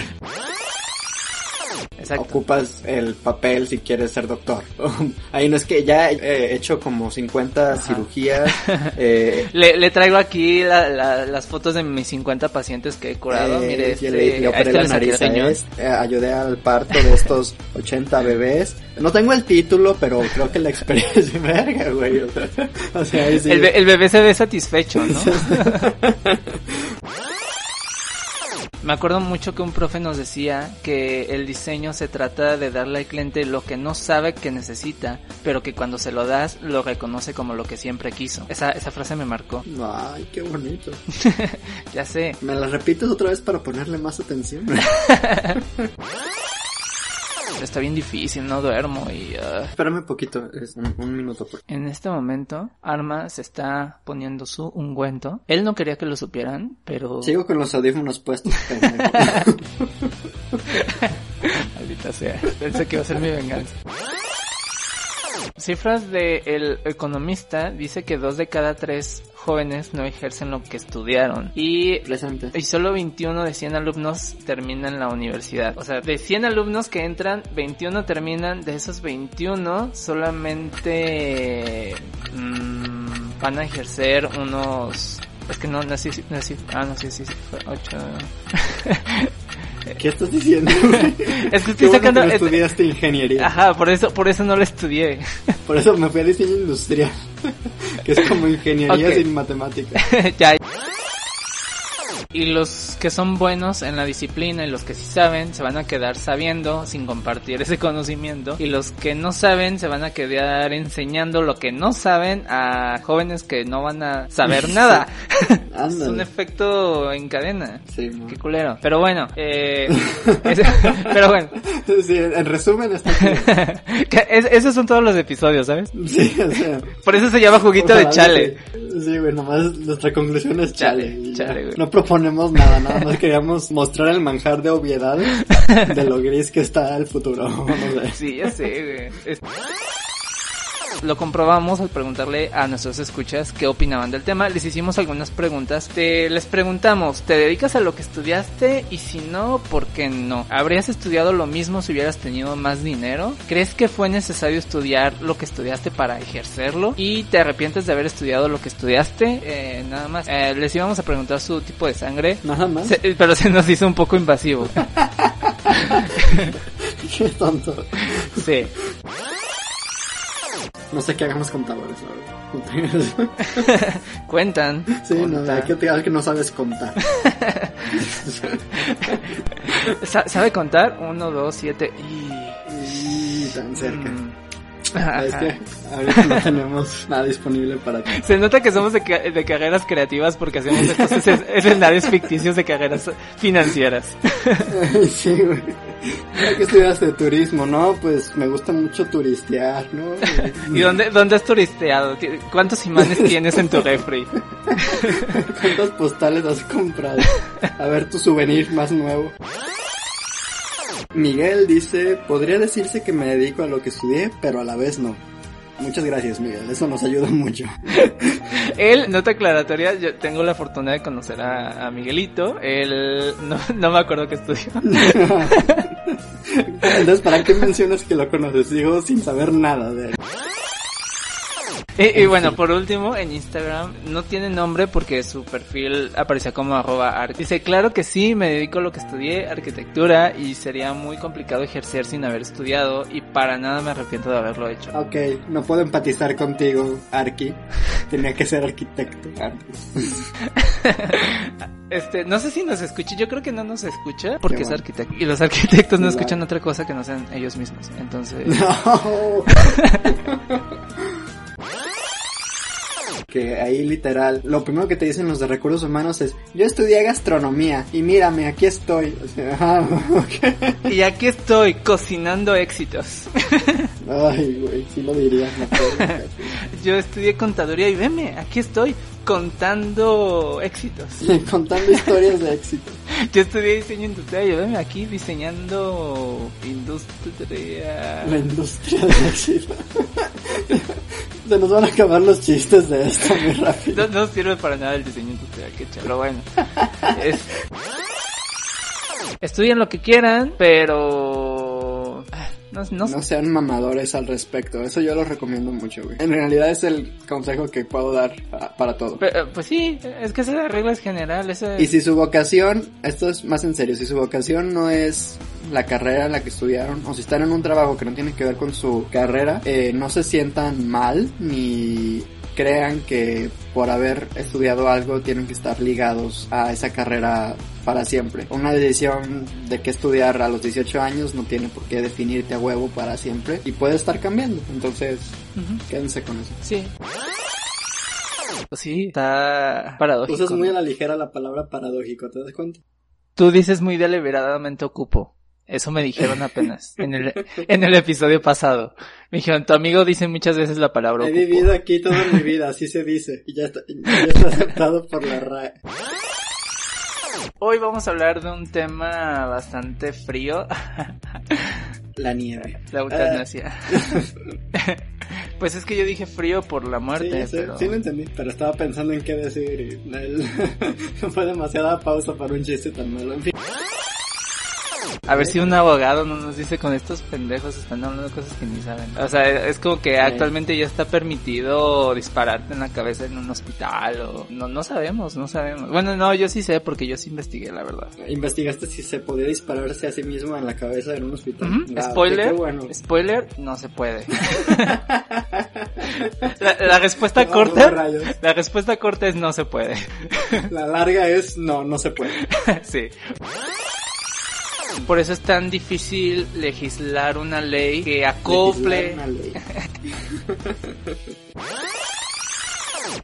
Exacto. 1.98 2.24
Ocupas 2.24 2.82
el 2.84 3.14
papel 3.14 3.68
si 3.68 3.78
quieres 3.78 4.10
ser 4.10 4.26
doctor. 4.26 4.64
Ahí 5.32 5.48
no 5.48 5.56
es 5.56 5.64
que 5.64 5.84
ya 5.84 6.10
he 6.10 6.52
hecho 6.52 6.80
como 6.80 7.10
50 7.12 7.76
cirugías. 7.76 8.50
Eh, 8.98 9.48
Le, 9.52 9.76
le 9.76 9.90
traigo 9.90 10.16
aquí 10.16 10.62
la- 10.64 10.88
la- 10.88 11.24
las 11.26 11.46
fotos 11.46 11.74
de 11.74 11.82
mis 11.84 12.08
50 12.08 12.48
pacientes 12.48 12.96
que 12.96 13.12
he 13.12 13.16
curado. 13.16 13.62
eh, 13.62 13.66
Mire, 13.68 13.92
este, 13.92 14.10
le, 14.10 14.40
le 14.40 14.48
operé 14.48 14.70
este 14.70 14.72
la 14.82 14.88
nariz 14.88 15.64
eh, 15.78 15.86
ayudé 15.86 16.32
al 16.32 16.56
parto 16.58 17.00
de 17.00 17.14
estos 17.14 17.54
80 17.74 18.20
bebés. 18.22 18.76
No 18.98 19.10
tengo 19.12 19.32
el 19.32 19.44
título, 19.44 19.96
pero 19.98 20.20
creo 20.34 20.50
que 20.50 20.58
la 20.58 20.70
experiencia 20.70 21.38
verga, 21.40 21.90
güey. 21.90 22.20
O 22.94 23.04
sea, 23.04 23.38
sí. 23.38 23.50
El, 23.50 23.64
el 23.64 23.84
bebé 23.86 24.08
se 24.08 24.20
ve 24.20 24.34
satisfecho, 24.34 25.04
¿no? 25.06 25.18
Me 28.82 28.92
acuerdo 28.92 29.20
mucho 29.20 29.54
que 29.54 29.62
un 29.62 29.70
profe 29.72 30.00
nos 30.00 30.16
decía 30.16 30.74
que 30.82 31.34
el 31.34 31.46
diseño 31.46 31.92
se 31.92 32.08
trata 32.08 32.56
de 32.56 32.72
darle 32.72 33.00
al 33.00 33.06
cliente 33.06 33.44
lo 33.44 33.62
que 33.62 33.76
no 33.76 33.94
sabe 33.94 34.34
que 34.34 34.50
necesita, 34.50 35.20
pero 35.44 35.62
que 35.62 35.72
cuando 35.72 35.98
se 35.98 36.10
lo 36.10 36.26
das 36.26 36.60
lo 36.62 36.82
reconoce 36.82 37.32
como 37.32 37.54
lo 37.54 37.64
que 37.64 37.76
siempre 37.76 38.10
quiso. 38.10 38.44
Esa, 38.48 38.70
esa 38.70 38.90
frase 38.90 39.14
me 39.14 39.24
marcó. 39.24 39.62
Ay, 39.82 40.28
qué 40.32 40.42
bonito. 40.42 40.90
Ya 41.94 42.04
sé. 42.04 42.36
¿Me 42.40 42.54
la 42.56 42.66
repites 42.66 43.08
otra 43.08 43.30
vez 43.30 43.40
para 43.40 43.62
ponerle 43.62 43.98
más 43.98 44.18
atención? 44.18 44.66
Está 47.60 47.80
bien 47.80 47.94
difícil, 47.94 48.46
no 48.46 48.62
duermo 48.62 49.06
y... 49.10 49.34
ah. 49.36 49.64
Espérame 49.64 49.98
un 49.98 50.06
poquito, 50.06 50.50
es 50.52 50.76
un, 50.76 50.94
un 50.98 51.16
minuto. 51.16 51.46
Por... 51.46 51.60
En 51.66 51.86
este 51.86 52.08
momento, 52.10 52.70
Arma 52.82 53.28
se 53.28 53.42
está 53.42 54.00
poniendo 54.04 54.46
su 54.46 54.66
ungüento. 54.68 55.40
Él 55.46 55.64
no 55.64 55.74
quería 55.74 55.96
que 55.96 56.06
lo 56.06 56.16
supieran, 56.16 56.76
pero... 56.84 57.22
Sigo 57.22 57.46
con 57.46 57.58
los 57.58 57.74
audífonos 57.74 58.18
puestos. 58.20 58.52
Maldita 61.74 62.12
sea. 62.12 62.40
Pensé 62.58 62.86
que 62.86 62.96
iba 62.96 63.02
a 63.02 63.06
ser 63.06 63.18
mi 63.20 63.30
venganza. 63.30 63.74
Cifras 65.56 66.10
de 66.10 66.42
El 66.46 66.80
Economista 66.84 67.70
dice 67.70 68.04
que 68.04 68.16
dos 68.16 68.36
de 68.36 68.46
cada 68.48 68.74
tres 68.74 69.22
jóvenes 69.34 69.92
no 69.92 70.04
ejercen 70.04 70.50
lo 70.50 70.62
que 70.62 70.76
estudiaron 70.76 71.52
y 71.54 71.98
Presente. 72.00 72.50
y 72.54 72.62
solo 72.62 72.92
21 72.92 73.44
de 73.44 73.54
100 73.54 73.76
alumnos 73.76 74.36
terminan 74.46 74.98
la 74.98 75.08
universidad. 75.08 75.76
O 75.76 75.84
sea, 75.84 76.00
de 76.00 76.16
100 76.18 76.44
alumnos 76.46 76.88
que 76.88 77.04
entran, 77.04 77.42
21 77.54 78.04
terminan. 78.04 78.62
De 78.62 78.74
esos 78.76 79.00
21, 79.02 79.90
solamente 79.94 81.94
mm, 82.34 83.38
van 83.40 83.58
a 83.58 83.64
ejercer 83.64 84.26
unos... 84.38 85.20
Es 85.50 85.58
que 85.58 85.66
no, 85.68 85.82
no 85.82 85.96
sé 85.96 86.12
si... 86.12 86.24
No 86.30 86.40
sé 86.40 86.56
si- 86.56 86.64
ah, 86.72 86.84
no 86.84 86.96
sé 86.96 87.10
si 87.10 87.24
fue 87.24 87.58
8... 87.66 87.98
¿Qué 89.98 90.08
estás 90.08 90.30
diciendo? 90.30 90.70
Es 91.52 91.62
que 91.64 91.70
estoy 91.72 91.86
bueno 91.88 91.98
sacando... 92.00 92.20
que 92.22 92.26
no 92.26 92.32
es- 92.34 92.42
estudiaste 92.42 92.84
ingeniería. 92.84 93.46
Ajá, 93.46 93.74
por 93.74 93.88
eso, 93.88 94.10
por 94.12 94.28
eso 94.28 94.44
no 94.44 94.56
lo 94.56 94.62
estudié. 94.62 95.18
Por 95.66 95.76
eso 95.76 95.96
me 95.96 96.08
fui 96.08 96.20
a 96.20 96.24
diseño 96.24 96.56
industrial. 96.56 97.10
que 98.04 98.12
es 98.12 98.20
como 98.28 98.46
ingeniería 98.48 99.08
Ok. 99.08 99.14
sin 99.14 99.32
matemáticas. 99.34 100.02
ya. 100.38 100.56
Y 102.34 102.46
los 102.46 102.96
que 102.98 103.10
son 103.10 103.36
buenos 103.36 103.82
en 103.82 103.94
la 103.96 104.04
disciplina 104.06 104.64
y 104.66 104.70
los 104.70 104.84
que 104.84 104.94
sí 104.94 105.04
saben 105.04 105.52
se 105.54 105.62
van 105.62 105.76
a 105.76 105.84
quedar 105.84 106.16
sabiendo 106.16 106.86
sin 106.86 107.04
compartir 107.06 107.60
ese 107.60 107.78
conocimiento. 107.78 108.56
Y 108.58 108.66
los 108.66 108.92
que 108.92 109.14
no 109.14 109.32
saben 109.32 109.78
se 109.78 109.86
van 109.86 110.02
a 110.02 110.10
quedar 110.10 110.72
enseñando 110.72 111.42
lo 111.42 111.56
que 111.56 111.72
no 111.72 111.92
saben 111.92 112.44
a 112.48 113.00
jóvenes 113.02 113.42
que 113.42 113.64
no 113.64 113.82
van 113.82 114.02
a 114.02 114.30
saber 114.30 114.68
nada. 114.74 115.06
es 115.50 115.94
un 115.96 116.20
efecto 116.20 117.12
en 117.12 117.28
cadena. 117.28 117.80
Sí. 117.94 118.10
Qué 118.28 118.36
culero. 118.36 118.78
Pero 118.80 118.98
bueno, 118.98 119.28
eh, 119.36 119.88
es- 120.44 120.60
pero 121.12 121.28
bueno, 121.28 121.48
Sí, 122.06 122.16
en 122.16 122.46
resumen 122.46 122.92
está 122.92 123.10
es- 124.30 124.46
esos 124.50 124.74
son 124.74 124.86
todos 124.86 125.02
los 125.02 125.16
episodios, 125.16 125.66
¿sabes? 125.66 125.90
Sí, 126.06 126.34
o 126.40 126.50
sea. 126.50 126.80
Por 127.04 127.14
eso 127.14 127.28
se 127.30 127.40
llama 127.40 127.58
juguito 127.58 127.94
de 127.94 128.08
chale. 128.10 128.56
Sí, 129.04 129.18
güey, 129.18 129.32
nomás 129.34 129.64
nuestra 129.78 130.12
conclusión 130.12 130.60
es 130.60 130.72
chale. 130.72 131.32
Chale, 131.34 131.62
güey. 131.64 131.74
no 131.76 131.90
proponemos 132.22 132.52
nada, 132.52 132.80
nada 132.80 133.00
más 133.00 133.18
queríamos 133.18 133.70
mostrar 133.72 134.08
el 134.08 134.20
manjar 134.20 134.62
de 134.62 134.70
obviedades 134.70 135.44
de 135.94 136.04
lo 136.04 136.18
gris 136.18 136.50
que 136.50 136.60
está 136.60 136.96
el 136.96 137.06
futuro. 137.06 137.66
Sí, 138.14 138.36
ya 138.36 138.50
sé, 138.50 139.10
güey. 139.24 139.36
Lo 141.00 141.16
comprobamos 141.16 141.80
al 141.80 141.88
preguntarle 141.88 142.50
a 142.52 142.68
nuestros 142.68 142.98
escuchas 143.00 143.52
qué 143.52 143.66
opinaban 143.66 144.10
del 144.12 144.22
tema. 144.22 144.48
Les 144.48 144.64
hicimos 144.64 144.98
algunas 144.98 145.30
preguntas. 145.32 145.88
Te, 145.88 146.30
les 146.30 146.44
preguntamos, 146.46 147.22
¿te 147.22 147.36
dedicas 147.36 147.74
a 147.74 147.80
lo 147.80 147.94
que 147.96 148.02
estudiaste? 148.02 148.84
Y 148.90 148.98
si 148.98 149.18
no, 149.18 149.58
¿por 149.70 149.86
qué 149.86 150.08
no? 150.08 150.46
¿Habrías 150.48 150.88
estudiado 150.88 151.32
lo 151.32 151.46
mismo 151.46 151.82
si 151.82 151.90
hubieras 151.92 152.18
tenido 152.18 152.54
más 152.54 152.84
dinero? 152.84 153.34
¿Crees 153.48 153.74
que 153.74 153.88
fue 153.88 154.08
necesario 154.08 154.58
estudiar 154.60 155.14
lo 155.20 155.36
que 155.36 155.44
estudiaste 155.44 155.90
para 155.90 156.20
ejercerlo? 156.20 156.94
¿Y 156.96 157.24
te 157.24 157.38
arrepientes 157.38 157.86
de 157.86 157.92
haber 157.94 158.06
estudiado 158.06 158.48
lo 158.48 158.60
que 158.60 158.68
estudiaste? 158.68 159.40
Eh, 159.42 159.84
nada 159.88 160.06
más. 160.06 160.26
Eh, 160.28 160.54
les 160.54 160.72
íbamos 160.76 160.98
a 161.00 161.02
preguntar 161.02 161.40
su 161.40 161.60
tipo 161.62 161.88
de 161.88 161.94
sangre. 161.94 162.38
Nada 162.44 162.68
más. 162.68 162.86
Se- 162.86 163.00
pero 163.18 163.34
se 163.34 163.50
nos 163.50 163.68
hizo 163.68 163.88
un 163.88 163.94
poco 163.94 164.14
invasivo. 164.16 164.68
Qué 167.18 167.28
tonto. 167.30 167.84
Sí. 168.44 168.64
No 170.92 171.00
sé 171.00 171.16
qué 171.16 171.24
hagamos 171.24 171.50
contadores, 171.50 171.96
la 172.02 172.08
verdad. 172.10 173.30
Cuentan. 174.26 174.84
Sí, 175.04 175.14
no, 175.14 175.20
Cuentan. 175.28 175.56
hay 175.56 175.62
que 175.62 175.74
te 175.74 176.02
que 176.02 176.10
no 176.10 176.20
sabes 176.22 176.50
contar. 176.50 176.92
Sa- 180.04 180.28
¿Sabe 180.28 180.50
contar? 180.52 180.98
Uno, 181.00 181.30
dos, 181.30 181.54
siete 181.54 181.92
y... 181.98 182.30
Y 183.44 183.50
tan 183.54 183.74
cerca. 183.76 184.08
Mm. 184.08 184.32
Es 184.94 185.34
que 185.36 185.58
ahorita 185.94 186.24
no 186.24 186.36
tenemos 186.42 187.06
nada 187.08 187.24
disponible 187.24 187.76
para 187.78 188.02
ti. 188.02 188.10
Se 188.24 188.36
nota 188.38 188.60
que 188.60 188.70
somos 188.72 188.92
de, 188.92 189.02
ca- 189.02 189.18
de 189.30 189.44
carreras 189.44 189.82
creativas 189.86 190.36
porque 190.36 190.58
hacemos 190.60 190.80
estos 190.82 191.12
es- 191.26 191.44
escenarios 191.54 192.06
ficticios 192.06 192.56
de 192.56 192.64
carreras 192.64 193.10
financieras. 193.38 194.06
Sí, 195.08 195.34
güey. 195.40 195.62
Ya 196.42 196.56
que 196.56 196.62
estudiaste 196.64 197.12
turismo, 197.12 197.64
¿no? 197.64 197.94
Pues 198.02 198.34
me 198.36 198.48
gusta 198.48 198.72
mucho 198.72 199.04
turistear, 199.06 199.86
¿no? 199.92 200.14
¿Y 200.76 200.80
dónde, 200.80 201.10
dónde 201.10 201.36
has 201.36 201.44
turisteado? 201.44 202.16
¿Cuántos 202.50 202.84
imanes 202.86 203.22
tienes 203.24 203.56
en 203.58 203.68
tu 203.68 203.80
refri? 203.80 204.26
¿Cuántas 205.60 205.90
postales 205.90 206.44
has 206.44 206.60
comprado? 206.64 207.18
A 207.78 207.86
ver 207.86 208.10
tu 208.10 208.18
souvenir 208.18 208.72
más 208.72 208.90
nuevo. 208.90 209.32
Miguel 211.14 211.66
dice, 211.66 212.18
podría 212.28 212.58
decirse 212.58 213.02
que 213.02 213.12
me 213.12 213.26
dedico 213.26 213.62
a 213.62 213.66
lo 213.66 213.82
que 213.82 213.90
estudié, 213.90 214.30
pero 214.40 214.60
a 214.60 214.64
la 214.64 214.76
vez 214.76 214.98
no. 214.98 215.14
Muchas 215.78 216.04
gracias, 216.04 216.38
Miguel. 216.38 216.70
Eso 216.70 216.86
nos 216.86 217.02
ayuda 217.02 217.28
mucho. 217.28 217.64
Él, 218.76 219.10
nota 219.10 219.32
aclaratoria, 219.32 219.94
yo 219.94 220.14
tengo 220.14 220.42
la 220.42 220.54
fortuna 220.54 220.92
de 220.92 221.02
conocer 221.02 221.40
a, 221.40 221.86
a 221.86 221.90
Miguelito. 221.90 222.58
Él, 222.60 223.34
no, 223.42 223.58
no 223.74 223.90
me 223.90 223.98
acuerdo 223.98 224.28
qué 224.28 224.36
estudió. 224.36 224.70
Entonces, 226.82 227.20
¿para 227.20 227.42
qué 227.42 227.54
mencionas 227.54 228.02
que 228.02 228.14
lo 228.14 228.28
conoces? 228.28 228.70
Digo, 228.70 229.00
sin 229.02 229.22
saber 229.22 229.52
nada 229.52 229.92
de 229.92 230.08
él. 230.08 230.14
Y, 231.98 232.22
y 232.22 232.26
bueno, 232.26 232.54
por 232.54 232.70
último, 232.70 233.16
en 233.16 233.32
Instagram 233.32 233.92
no 234.06 234.22
tiene 234.22 234.48
nombre 234.48 234.86
porque 234.86 235.22
su 235.22 235.44
perfil 235.44 236.10
aparecía 236.16 236.52
como 236.52 236.74
arroba 236.74 237.10
art. 237.10 237.36
Dice, 237.36 237.60
claro 237.60 237.92
que 237.92 238.02
sí, 238.04 238.34
me 238.34 238.50
dedico 238.50 238.78
a 238.78 238.82
lo 238.82 238.92
que 238.92 239.00
estudié, 239.00 239.46
arquitectura, 239.48 240.36
y 240.36 240.54
sería 240.54 240.92
muy 240.94 241.18
complicado 241.18 241.62
ejercer 241.62 242.06
sin 242.06 242.24
haber 242.24 242.42
estudiado, 242.42 243.04
y 243.10 243.20
para 243.20 243.58
nada 243.58 243.82
me 243.82 243.90
arrepiento 243.90 244.30
de 244.30 244.38
haberlo 244.38 244.68
hecho. 244.68 244.90
Ok, 244.98 245.16
no 245.48 245.62
puedo 245.62 245.82
empatizar 245.82 246.34
contigo, 246.36 246.98
Arki. 247.10 247.52
Tenía 248.10 248.34
que 248.34 248.46
ser 248.46 248.64
arquitecto 248.64 249.28
antes. 249.42 250.32
Este, 251.92 252.24
no 252.24 252.38
sé 252.38 252.50
si 252.50 252.64
nos 252.64 252.80
escucha, 252.80 253.14
yo 253.16 253.28
creo 253.28 253.42
que 253.42 253.52
no 253.52 253.64
nos 253.64 253.84
escucha 253.84 254.38
porque 254.40 254.62
es 254.62 254.70
arquitecto. 254.70 255.12
Y 255.14 255.26
los 255.26 255.42
arquitectos 255.42 256.00
no 256.00 256.08
escuchan 256.08 256.40
otra 256.40 256.58
cosa 256.58 256.86
que 256.86 256.94
no 256.94 257.04
sean 257.04 257.26
ellos 257.34 257.54
mismos. 257.58 257.90
Entonces, 257.98 258.46
No. 258.58 259.44
Que 263.32 263.58
ahí 263.58 263.82
literal, 263.82 264.42
lo 264.44 264.62
primero 264.62 264.86
que 264.86 264.96
te 264.96 265.06
dicen 265.06 265.26
los 265.26 265.38
de 265.38 265.46
recursos 265.46 265.82
humanos 265.82 266.20
es, 266.20 266.36
yo 266.52 266.66
estudié 266.66 267.02
gastronomía 267.02 267.86
y 267.90 268.02
mírame, 268.02 268.46
aquí 268.46 268.66
estoy. 268.66 269.14
O 269.24 269.28
sea, 269.28 269.56
ah, 269.60 269.88
ok. 270.10 270.90
y 270.92 271.00
aquí 271.00 271.28
estoy 271.28 271.74
cocinando 271.74 272.54
éxitos. 272.54 273.28
Ay, 274.06 274.60
güey, 274.60 274.86
sí 274.94 275.02
lo 275.02 275.14
diría. 275.14 275.48
casi. 275.70 276.84
Yo 276.84 276.96
estudié 276.96 277.34
contaduría 277.36 277.88
y 277.88 277.94
veme, 277.94 278.36
aquí 278.36 278.58
estoy 278.58 278.94
contando 279.24 280.60
éxitos. 280.62 281.06
Contando 281.50 281.92
historias 281.92 282.40
de 282.40 282.54
éxito. 282.54 282.92
Yo 283.32 283.42
estudié 283.42 283.76
diseño 283.76 284.06
industrial 284.06 284.48
y 284.48 284.52
veme 284.52 284.76
aquí 284.76 285.06
diseñando 285.06 286.50
industria. 286.64 288.24
La 288.26 288.38
industria 288.38 289.00
del 289.00 289.26
éxito. 289.26 289.74
Se 291.48 291.58
nos 291.58 291.70
van 291.70 291.84
a 291.84 291.86
acabar 291.88 292.22
los 292.22 292.40
chistes 292.40 292.88
de 292.88 293.08
esto 293.08 293.34
muy 293.34 293.52
rápido. 293.54 294.08
No, 294.08 294.20
no 294.20 294.26
sirve 294.26 294.56
para 294.56 294.76
nada 294.76 294.94
el 294.94 295.04
diseño 295.04 295.32
industrial, 295.32 295.70
que 295.72 295.86
pero 296.00 296.16
bueno. 296.16 296.38
Es... 297.22 297.40
Estudien 299.40 299.78
lo 299.78 299.88
que 299.88 299.98
quieran, 299.98 300.54
pero... 300.56 301.51
ah, 302.74 302.82
No, 302.90 303.06
no, 303.06 303.08
No 303.08 303.22
sean 303.22 303.50
mamadores 303.50 304.14
al 304.14 304.26
respecto, 304.26 304.82
eso 304.82 305.00
yo 305.00 305.14
lo 305.14 305.24
recomiendo 305.24 305.70
mucho, 305.72 306.02
güey. 306.04 306.16
En 306.20 306.30
realidad 306.30 306.70
es 306.70 306.84
el 306.84 307.12
consejo 307.28 307.68
que 307.68 307.84
puedo 307.84 308.12
dar 308.12 308.34
pa- 308.50 308.74
para 308.76 308.96
todo. 308.96 309.18
Pe- 309.18 309.28
eh, 309.28 309.44
Pues 309.52 309.66
sí, 309.66 309.98
es 310.20 310.32
que 310.32 310.40
esa 310.40 310.50
es 310.52 310.56
la 310.56 310.68
regla 310.68 310.94
general. 310.96 311.50
Esa... 311.50 311.80
Y 311.80 311.86
si 311.86 312.00
su 312.00 312.14
vocación, 312.14 312.88
esto 313.02 313.28
es 313.28 313.44
más 313.44 313.64
en 313.64 313.74
serio, 313.74 313.94
si 313.96 314.06
su 314.06 314.16
vocación 314.16 314.72
no 314.72 314.90
es 314.90 315.38
la 315.72 315.86
carrera 315.86 316.26
en 316.26 316.32
la 316.32 316.42
que 316.42 316.48
estudiaron, 316.48 317.02
o 317.06 317.14
si 317.14 317.20
están 317.20 317.42
en 317.42 317.52
un 317.52 317.62
trabajo 317.62 317.96
que 317.96 318.04
no 318.04 318.12
tiene 318.14 318.32
que 318.32 318.44
ver 318.44 318.56
con 318.56 318.74
su 318.74 319.06
carrera, 319.10 319.60
eh, 319.64 319.92
no 319.94 320.08
se 320.10 320.22
sientan 320.22 320.88
mal 320.88 321.30
ni 321.38 322.22
crean 322.54 323.00
que 323.00 323.50
por 323.74 323.90
haber 323.90 324.28
estudiado 324.36 324.88
algo 324.88 325.20
tienen 325.20 325.46
que 325.46 325.52
estar 325.52 325.80
ligados 325.80 326.48
a 326.50 326.72
esa 326.72 326.92
carrera 326.92 327.56
para 327.84 328.04
siempre. 328.04 328.46
Una 328.50 328.72
decisión 328.72 329.46
de 329.68 329.80
qué 329.80 329.90
estudiar 329.90 330.40
a 330.42 330.48
los 330.48 330.62
18 330.62 331.00
años 331.00 331.34
no 331.34 331.44
tiene 331.44 331.68
por 331.68 331.84
qué 331.84 332.02
definirte 332.02 332.54
a 332.54 332.58
huevo 332.58 332.88
para 332.88 333.16
siempre 333.16 333.60
y 333.64 333.72
puede 333.72 333.96
estar 333.96 334.20
cambiando. 334.20 334.60
Entonces, 334.72 335.20
quédense 335.88 336.22
con 336.22 336.38
eso. 336.40 336.52
Sí. 336.60 336.84
Pues 338.68 338.80
sí, 338.80 339.06
está 339.08 339.96
paradójico. 339.98 340.44
Usas 340.44 340.50
muy 340.56 340.68
a 340.68 340.72
la 340.72 340.82
ligera 340.82 341.16
la 341.16 341.30
palabra 341.30 341.68
paradójico, 341.68 342.30
¿te 342.30 342.40
das 342.40 342.52
cuenta? 342.52 342.80
Tú 343.34 343.50
dices 343.50 343.80
muy 343.80 343.96
deliberadamente 343.96 344.84
ocupo. 344.84 345.34
Eso 345.72 345.90
me 345.90 346.02
dijeron 346.02 346.42
apenas 346.42 346.94
en 346.98 347.14
el, 347.14 347.32
en 347.56 347.82
el 347.82 347.94
episodio 347.94 348.42
pasado. 348.42 348.94
Me 349.30 349.38
dijeron, 349.38 349.64
tu 349.64 349.72
amigo 349.72 350.04
dice 350.04 350.28
muchas 350.28 350.58
veces 350.58 350.76
la 350.76 350.92
palabra 350.92 351.24
He 351.26 351.30
ocupo. 351.30 351.46
vivido 351.46 351.72
aquí 351.72 351.98
toda 352.00 352.22
mi 352.30 352.40
vida, 352.42 352.68
así 352.68 352.86
se 352.88 353.02
dice. 353.04 353.42
Y 353.46 353.54
ya 353.54 353.64
está, 353.64 353.80
ya 353.88 354.24
está 354.24 354.48
aceptado 354.48 355.06
por 355.08 355.24
la 355.26 355.40
RAE. 355.40 355.72
Hoy 357.58 357.78
vamos 357.78 358.06
a 358.06 358.10
hablar 358.10 358.42
de 358.42 358.50
un 358.50 358.70
tema 358.70 359.46
bastante 359.46 360.12
frío. 360.12 360.66
La 362.16 362.34
nieve. 362.34 362.78
La 362.92 363.00
eutanasia. 363.00 363.72
pues 365.58 365.74
es 365.74 365.84
que 365.86 365.96
yo 365.96 366.04
dije 366.04 366.26
frío 366.26 366.60
por 366.60 366.86
la 366.86 366.98
Sí, 366.98 367.04
muerte, 367.04 367.46
sé, 367.46 367.60
pero... 367.62 367.78
sí 367.78 367.86
lo 367.86 367.94
entendí, 367.94 368.24
pero 368.36 368.50
estaba 368.50 368.72
pensando 368.74 369.12
en 369.14 369.22
qué 369.22 369.34
decir 369.36 369.80
y 369.80 370.14
el- 370.14 370.44
fue 371.32 371.46
demasiada 371.46 371.98
pausa 372.00 372.34
para 372.34 372.52
un 372.52 372.62
chiste 372.62 372.90
tan 372.90 373.14
malo. 373.14 373.32
En 373.34 373.42
fin, 373.42 373.52
A 375.26 375.34
ver 375.36 375.46
si 375.46 375.58
un 375.60 375.72
abogado 375.72 376.24
no 376.24 376.36
nos 376.36 376.56
dice 376.56 376.78
con 376.78 376.94
estos 376.94 377.22
pendejos 377.22 377.76
están 377.76 378.02
hablando 378.04 378.30
cosas 378.34 378.52
que 378.54 378.66
ni 378.66 378.80
saben. 378.82 379.06
O 379.18 379.28
sea, 379.28 379.68
es 379.68 379.78
como 379.78 380.00
que 380.00 380.18
actualmente 380.18 380.76
ya 380.76 380.86
está 380.86 381.04
permitido 381.04 382.14
dispararte 382.14 382.74
en 382.74 382.80
la 382.80 382.88
cabeza 382.88 383.24
en 383.26 383.38
un 383.38 383.48
hospital 383.50 384.20
o 384.22 384.46
no 384.50 384.68
no 384.68 384.82
sabemos, 384.82 385.36
no 385.36 385.46
sabemos. 385.48 385.90
Bueno, 385.90 386.16
no, 386.16 386.34
yo 386.34 386.48
sí 386.48 386.62
sé 386.62 386.80
porque 386.80 387.06
yo 387.06 387.16
sí 387.16 387.30
investigué, 387.30 387.70
la 387.72 387.82
verdad. 387.84 388.08
investigaste 388.28 388.86
si 388.86 389.02
se 389.02 389.20
podía 389.20 389.46
dispararse 389.46 390.06
a 390.08 390.12
sí 390.12 390.22
mismo 390.22 390.56
en 390.56 390.66
la 390.66 390.74
cabeza 390.76 391.14
en 391.14 391.24
un 391.24 391.34
hospital. 391.34 391.84
Wow, 391.88 392.02
Spoiler, 392.10 392.46
qué- 392.48 392.52
bueno. 392.52 392.82
spoiler, 392.92 393.46
no 393.58 393.76
se 393.76 393.88
puede. 393.88 394.26
la, 396.60 396.76
la 396.80 396.98
respuesta 396.98 397.46
corta, 397.46 397.90
la 398.40 398.52
respuesta 398.52 398.96
corta 398.96 399.28
es 399.28 399.34
no 399.36 399.52
se 399.52 399.64
puede. 399.64 399.94
La 400.70 400.86
larga 400.86 401.28
es 401.28 401.56
no, 401.56 401.84
no 401.84 401.98
se 401.98 402.10
puede. 402.10 402.32
sí. 402.82 403.08
Por 405.06 405.18
eso 405.18 405.32
es 405.32 405.40
tan 405.40 405.70
difícil 405.70 406.46
legislar 406.56 407.38
una 407.38 407.60
ley 407.60 408.02
que 408.02 408.26
acople. 408.26 409.16
Ley. 409.16 409.52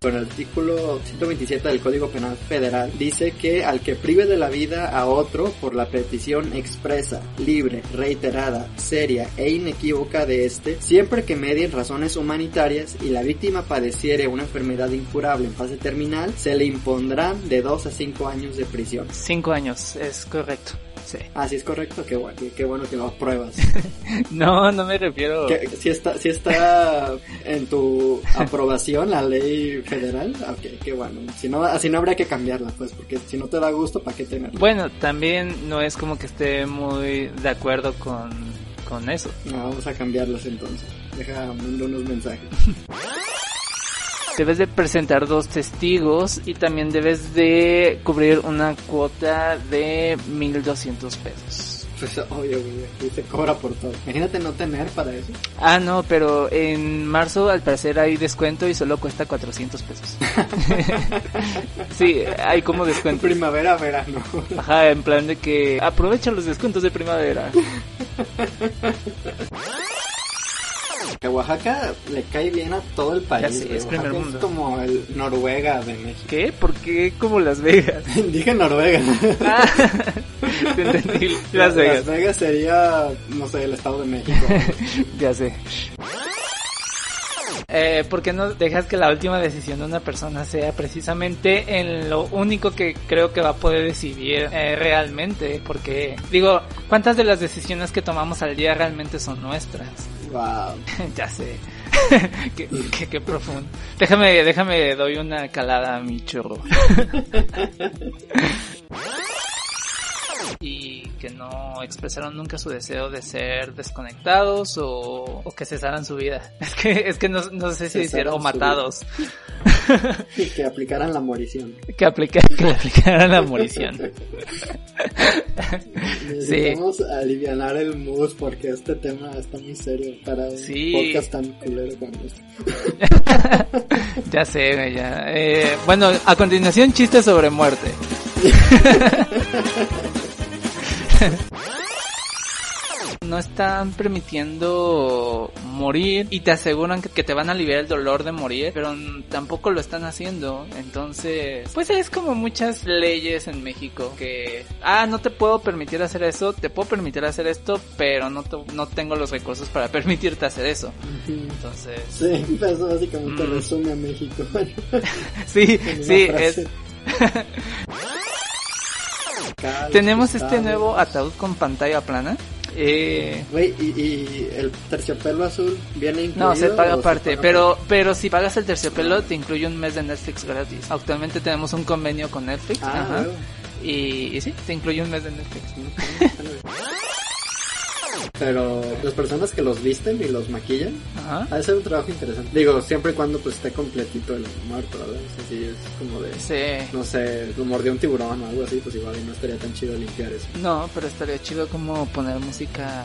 Con 0.00 0.14
el 0.14 0.24
artículo 0.24 1.00
127 1.04 1.66
del 1.66 1.80
Código 1.80 2.08
Penal 2.08 2.36
Federal 2.36 2.92
dice 2.98 3.32
que 3.32 3.64
al 3.64 3.80
que 3.80 3.96
prive 3.96 4.26
de 4.26 4.36
la 4.36 4.48
vida 4.48 4.90
a 4.96 5.06
otro 5.06 5.50
por 5.60 5.74
la 5.74 5.86
petición 5.86 6.52
expresa, 6.52 7.20
libre, 7.38 7.82
reiterada, 7.92 8.68
seria 8.76 9.28
e 9.36 9.50
inequívoca 9.50 10.24
de 10.24 10.44
este, 10.44 10.80
siempre 10.80 11.24
que 11.24 11.34
medien 11.34 11.72
razones 11.72 12.16
humanitarias 12.16 12.96
y 13.02 13.10
la 13.10 13.22
víctima 13.22 13.62
padeciere 13.62 14.28
una 14.28 14.44
enfermedad 14.44 14.90
incurable 14.90 15.46
en 15.46 15.54
fase 15.54 15.76
terminal, 15.76 16.32
se 16.36 16.54
le 16.54 16.64
impondrán 16.64 17.48
de 17.48 17.62
2 17.62 17.86
a 17.86 17.90
5 17.90 18.28
años 18.28 18.56
de 18.56 18.66
prisión. 18.66 19.08
Cinco 19.10 19.52
años, 19.52 19.96
es 19.96 20.26
correcto. 20.26 20.74
Sí. 21.08 21.16
Ah, 21.34 21.48
sí 21.48 21.56
es 21.56 21.64
correcto, 21.64 22.04
qué 22.06 22.16
bueno, 22.16 22.38
qué 22.54 22.66
bueno 22.66 22.84
que 22.84 22.96
lo 22.96 23.06
apruebas. 23.06 23.56
No, 24.30 24.72
no 24.72 24.86
me 24.86 24.96
refiero. 24.96 25.46
Si 25.78 25.90
está, 25.90 26.16
si 26.16 26.30
está 26.30 27.12
en 27.44 27.66
tu 27.66 28.22
aprobación 28.36 29.10
la 29.10 29.20
ley 29.20 29.82
federal, 29.82 30.34
ok, 30.48 30.82
qué 30.82 30.92
bueno. 30.94 31.20
Si 31.38 31.46
no, 31.48 31.62
así 31.62 31.90
no 31.90 31.98
habría 31.98 32.16
que 32.16 32.24
cambiarla, 32.24 32.70
pues, 32.78 32.92
porque 32.92 33.18
si 33.26 33.36
no 33.36 33.46
te 33.48 33.60
da 33.60 33.70
gusto, 33.70 34.02
¿para 34.02 34.16
qué 34.16 34.24
tenerla? 34.24 34.58
Bueno, 34.58 34.90
también 34.90 35.68
no 35.68 35.82
es 35.82 35.96
como 35.96 36.18
que 36.18 36.26
esté 36.26 36.64
muy 36.64 37.28
de 37.28 37.48
acuerdo 37.48 37.92
con, 37.94 38.30
con 38.88 39.10
eso. 39.10 39.30
No, 39.44 39.68
vamos 39.68 39.86
a 39.86 39.92
cambiarlas 39.92 40.46
entonces. 40.46 40.88
Deja, 41.16 41.46
mando 41.46 41.84
unos 41.84 42.04
mensajes. 42.04 42.48
Debes 44.38 44.56
de 44.56 44.68
presentar 44.68 45.26
dos 45.26 45.48
testigos 45.48 46.40
y 46.46 46.54
también 46.54 46.90
debes 46.90 47.34
de 47.34 47.98
cubrir 48.04 48.38
una 48.44 48.76
cuota 48.86 49.58
de 49.58 50.16
1200 50.28 51.16
pesos. 51.16 51.88
Pues 51.98 52.18
obvio, 52.18 52.60
güey, 52.60 52.84
aquí 52.84 53.10
se 53.12 53.22
cobra 53.22 53.54
por 53.54 53.74
todo. 53.74 53.90
Imagínate 54.04 54.38
no 54.38 54.52
tener 54.52 54.86
para 54.90 55.12
eso. 55.12 55.32
Ah, 55.60 55.80
no, 55.80 56.04
pero 56.04 56.48
en 56.52 57.04
marzo 57.04 57.50
al 57.50 57.62
parecer 57.62 57.98
hay 57.98 58.16
descuento 58.16 58.68
y 58.68 58.74
solo 58.74 58.98
cuesta 58.98 59.26
400 59.26 59.82
pesos. 59.82 60.16
sí, 61.98 62.22
hay 62.38 62.62
como 62.62 62.86
descuento. 62.86 63.22
Primavera, 63.22 63.76
verano. 63.76 64.22
Ajá, 64.56 64.90
en 64.90 65.02
plan 65.02 65.26
de 65.26 65.34
que 65.34 65.80
aprovecha 65.82 66.30
los 66.30 66.44
descuentos 66.44 66.84
de 66.84 66.92
primavera. 66.92 67.50
Que 71.20 71.28
Oaxaca 71.28 71.92
le 72.12 72.22
cae 72.24 72.50
bien 72.50 72.72
a 72.72 72.80
todo 72.94 73.14
el 73.14 73.22
país. 73.22 73.58
Sé, 73.58 73.76
es 73.76 73.86
primer 73.86 74.12
mundo. 74.12 74.38
Es 74.38 74.44
como 74.44 74.80
el 74.80 75.04
Noruega 75.16 75.80
de 75.80 75.94
México. 75.94 76.26
¿Qué? 76.28 76.52
¿Por 76.52 76.72
qué 76.74 77.12
como 77.18 77.40
Las 77.40 77.60
Vegas? 77.60 78.04
Dije 78.32 78.54
Noruega. 78.54 79.00
Ah, 79.40 79.66
te 80.76 80.82
entendí. 80.82 81.36
Las 81.52 81.74
Vegas. 81.74 81.96
Las 81.96 82.06
Vegas 82.06 82.36
sería, 82.36 83.08
no 83.30 83.48
sé, 83.48 83.64
el 83.64 83.74
Estado 83.74 84.00
de 84.00 84.06
México. 84.06 84.46
Ya 85.18 85.34
sé. 85.34 85.54
Eh, 87.70 88.02
¿Por 88.08 88.22
qué 88.22 88.32
no 88.32 88.54
dejas 88.54 88.86
que 88.86 88.96
la 88.96 89.10
última 89.10 89.38
decisión 89.38 89.78
de 89.80 89.84
una 89.84 90.00
persona 90.00 90.46
sea 90.46 90.72
precisamente 90.72 91.80
en 91.80 92.08
lo 92.08 92.22
único 92.24 92.70
que 92.70 92.94
creo 93.06 93.34
que 93.34 93.42
va 93.42 93.50
a 93.50 93.56
poder 93.56 93.84
decidir 93.84 94.48
eh, 94.52 94.74
realmente? 94.74 95.60
Porque, 95.66 96.16
digo, 96.30 96.62
¿cuántas 96.88 97.18
de 97.18 97.24
las 97.24 97.40
decisiones 97.40 97.92
que 97.92 98.00
tomamos 98.00 98.40
al 98.40 98.56
día 98.56 98.72
realmente 98.72 99.18
son 99.18 99.42
nuestras? 99.42 99.90
Wow. 100.30 100.74
ya 101.16 101.28
sé. 101.28 101.56
qué, 102.56 102.68
qué, 102.68 103.06
qué 103.06 103.20
profundo. 103.20 103.68
Déjame, 103.98 104.44
déjame, 104.44 104.94
doy 104.94 105.16
una 105.16 105.48
calada 105.48 105.96
a 105.96 106.00
mi 106.00 106.20
churro. 106.24 106.58
y 110.60 111.08
que 111.20 111.30
no 111.30 111.82
expresaron 111.82 112.36
nunca 112.36 112.58
su 112.58 112.68
deseo 112.70 113.10
de 113.10 113.22
ser 113.22 113.74
desconectados 113.74 114.76
o, 114.78 115.42
o 115.44 115.54
que 115.54 115.64
cesaran 115.64 116.04
su 116.04 116.16
vida. 116.16 116.42
Es 116.60 116.74
que, 116.74 116.90
es 117.08 117.18
que 117.18 117.28
no, 117.28 117.40
no 117.52 117.70
sé 117.72 117.88
si 117.88 118.00
hicieron 118.00 118.34
o 118.34 118.38
matados. 118.38 119.00
Y 120.36 120.46
que 120.46 120.64
aplicaran 120.64 121.12
la 121.12 121.20
morición. 121.20 121.74
que, 121.96 122.04
aplica, 122.04 122.40
que 122.56 122.64
le 122.64 122.70
aplicaran 122.72 123.30
la 123.30 123.42
morición. 123.42 123.98
Necesitamos 126.28 127.00
aliviar 127.00 127.76
el 127.76 127.96
mood 127.96 128.32
porque 128.38 128.68
este 128.70 128.94
tema 128.96 129.30
está 129.38 129.58
muy 129.58 129.74
serio 129.74 130.14
para 130.24 130.44
un 130.48 130.56
Sí. 130.58 130.92
podcast 130.92 131.32
tan 131.32 131.44
culero 131.54 131.96
como 131.98 132.12
este. 132.24 132.42
ya 134.30 134.44
sé, 134.44 134.92
ya. 134.94 135.24
Eh, 135.28 135.76
bueno, 135.86 136.10
a 136.26 136.36
continuación, 136.36 136.92
chistes 136.92 137.24
sobre 137.24 137.50
muerte. 137.50 137.90
no 143.26 143.38
están 143.38 143.92
permitiendo 143.92 145.52
morir 145.64 146.26
y 146.30 146.40
te 146.40 146.50
aseguran 146.50 147.02
que, 147.02 147.22
te 147.22 147.34
van 147.34 147.48
a 147.50 147.52
aliviar 147.52 147.80
el 147.80 147.88
dolor 147.88 148.24
de 148.24 148.32
morir, 148.32 148.70
pero 148.72 148.94
tampoco 149.28 149.70
lo 149.70 149.80
están 149.80 150.04
haciendo. 150.04 150.66
Entonces, 150.78 151.68
pues 151.74 151.90
es 151.90 152.08
como 152.10 152.34
muchas 152.34 152.84
leyes 152.84 153.46
en 153.48 153.62
México 153.62 154.14
que, 154.16 154.64
ah, 154.82 155.06
no 155.06 155.18
te 155.18 155.30
puedo 155.30 155.60
permitir 155.60 156.02
hacer 156.02 156.22
eso, 156.22 156.52
te 156.54 156.70
puedo 156.70 156.88
permitir 156.88 157.24
hacer 157.24 157.46
esto, 157.46 157.78
pero 157.98 158.30
no, 158.30 158.42
te- 158.44 158.72
no 158.72 158.86
tengo 158.86 159.14
los 159.14 159.30
recursos 159.30 159.68
para 159.68 159.88
permitirte 159.92 160.46
hacer 160.46 160.66
eso. 160.66 160.92
Entonces, 161.28 162.00
Sí, 162.10 162.58
eso 162.62 162.86
básicamente 162.88 163.42
Mm. 163.44 163.50
resume 163.54 163.92
a 163.92 163.96
México. 163.96 164.42
sí, 165.46 165.78
sí, 166.02 166.28
es, 166.34 166.60
tenemos 169.92 170.34
este 170.34 170.60
nuevo 170.60 170.96
ataúd 170.96 171.32
con 171.36 171.54
pantalla 171.54 172.00
plana. 172.00 172.36
Eh, 172.76 173.44
Güey, 173.50 173.74
y, 173.80 173.84
y 174.00 174.48
el 174.56 174.70
terciopelo 174.90 175.44
azul 175.44 175.76
viene 175.96 176.22
incluido. 176.24 176.50
No, 176.50 176.54
se 176.56 176.68
paga 176.68 176.94
aparte, 176.94 177.36
pero 177.38 177.76
pero 177.88 178.14
si 178.14 178.30
pagas 178.30 178.56
el 178.56 178.64
terciopelo 178.66 179.22
te 179.22 179.34
incluye 179.34 179.66
un 179.66 179.76
mes 179.76 179.94
de 179.96 180.02
Netflix 180.02 180.44
gratis. 180.44 180.90
Actualmente 180.90 181.40
tenemos 181.40 181.72
un 181.72 181.82
convenio 181.84 182.30
con 182.30 182.46
Netflix, 182.46 182.80
Ah, 182.82 183.00
ajá, 183.02 183.24
y, 183.82 184.36
y 184.36 184.40
sí, 184.40 184.52
te 184.66 184.74
incluye 184.74 185.02
un 185.02 185.10
mes 185.10 185.24
de 185.24 185.30
Netflix. 185.30 185.64
Pero 188.38 188.82
las 189.02 189.14
personas 189.14 189.52
que 189.52 189.62
los 189.62 189.82
visten 189.82 190.20
y 190.22 190.28
los 190.28 190.48
maquillan, 190.48 190.94
Ajá. 191.18 191.46
ha 191.50 191.56
de 191.56 191.62
ser 191.62 191.74
un 191.76 191.82
trabajo 191.82 192.10
interesante. 192.10 192.56
Digo, 192.58 192.80
siempre 192.80 193.12
y 193.12 193.14
cuando 193.14 193.38
pues 193.38 193.56
esté 193.56 193.72
completito 193.72 194.34
el 194.36 194.44
muerto, 194.68 194.98
¿verdad? 194.98 195.16
O 195.16 195.36
sea, 195.36 195.48
si 195.48 195.64
es 195.64 195.74
como 195.98 196.20
de, 196.20 196.32
Sí. 196.38 196.88
no 196.92 197.04
sé, 197.04 197.52
lo 197.56 197.64
mordió 197.64 197.92
un 197.92 197.98
tiburón 197.98 198.42
o 198.42 198.46
algo 198.46 198.64
así, 198.64 198.80
pues 198.82 198.94
igual 198.94 199.16
y 199.18 199.24
no 199.24 199.32
estaría 199.32 199.56
tan 199.56 199.72
chido 199.74 199.96
limpiar 199.96 200.32
eso. 200.32 200.46
No, 200.60 200.88
pero 200.94 201.06
estaría 201.06 201.40
chido 201.42 201.66
como 201.68 202.06
poner 202.06 202.38
música 202.38 203.04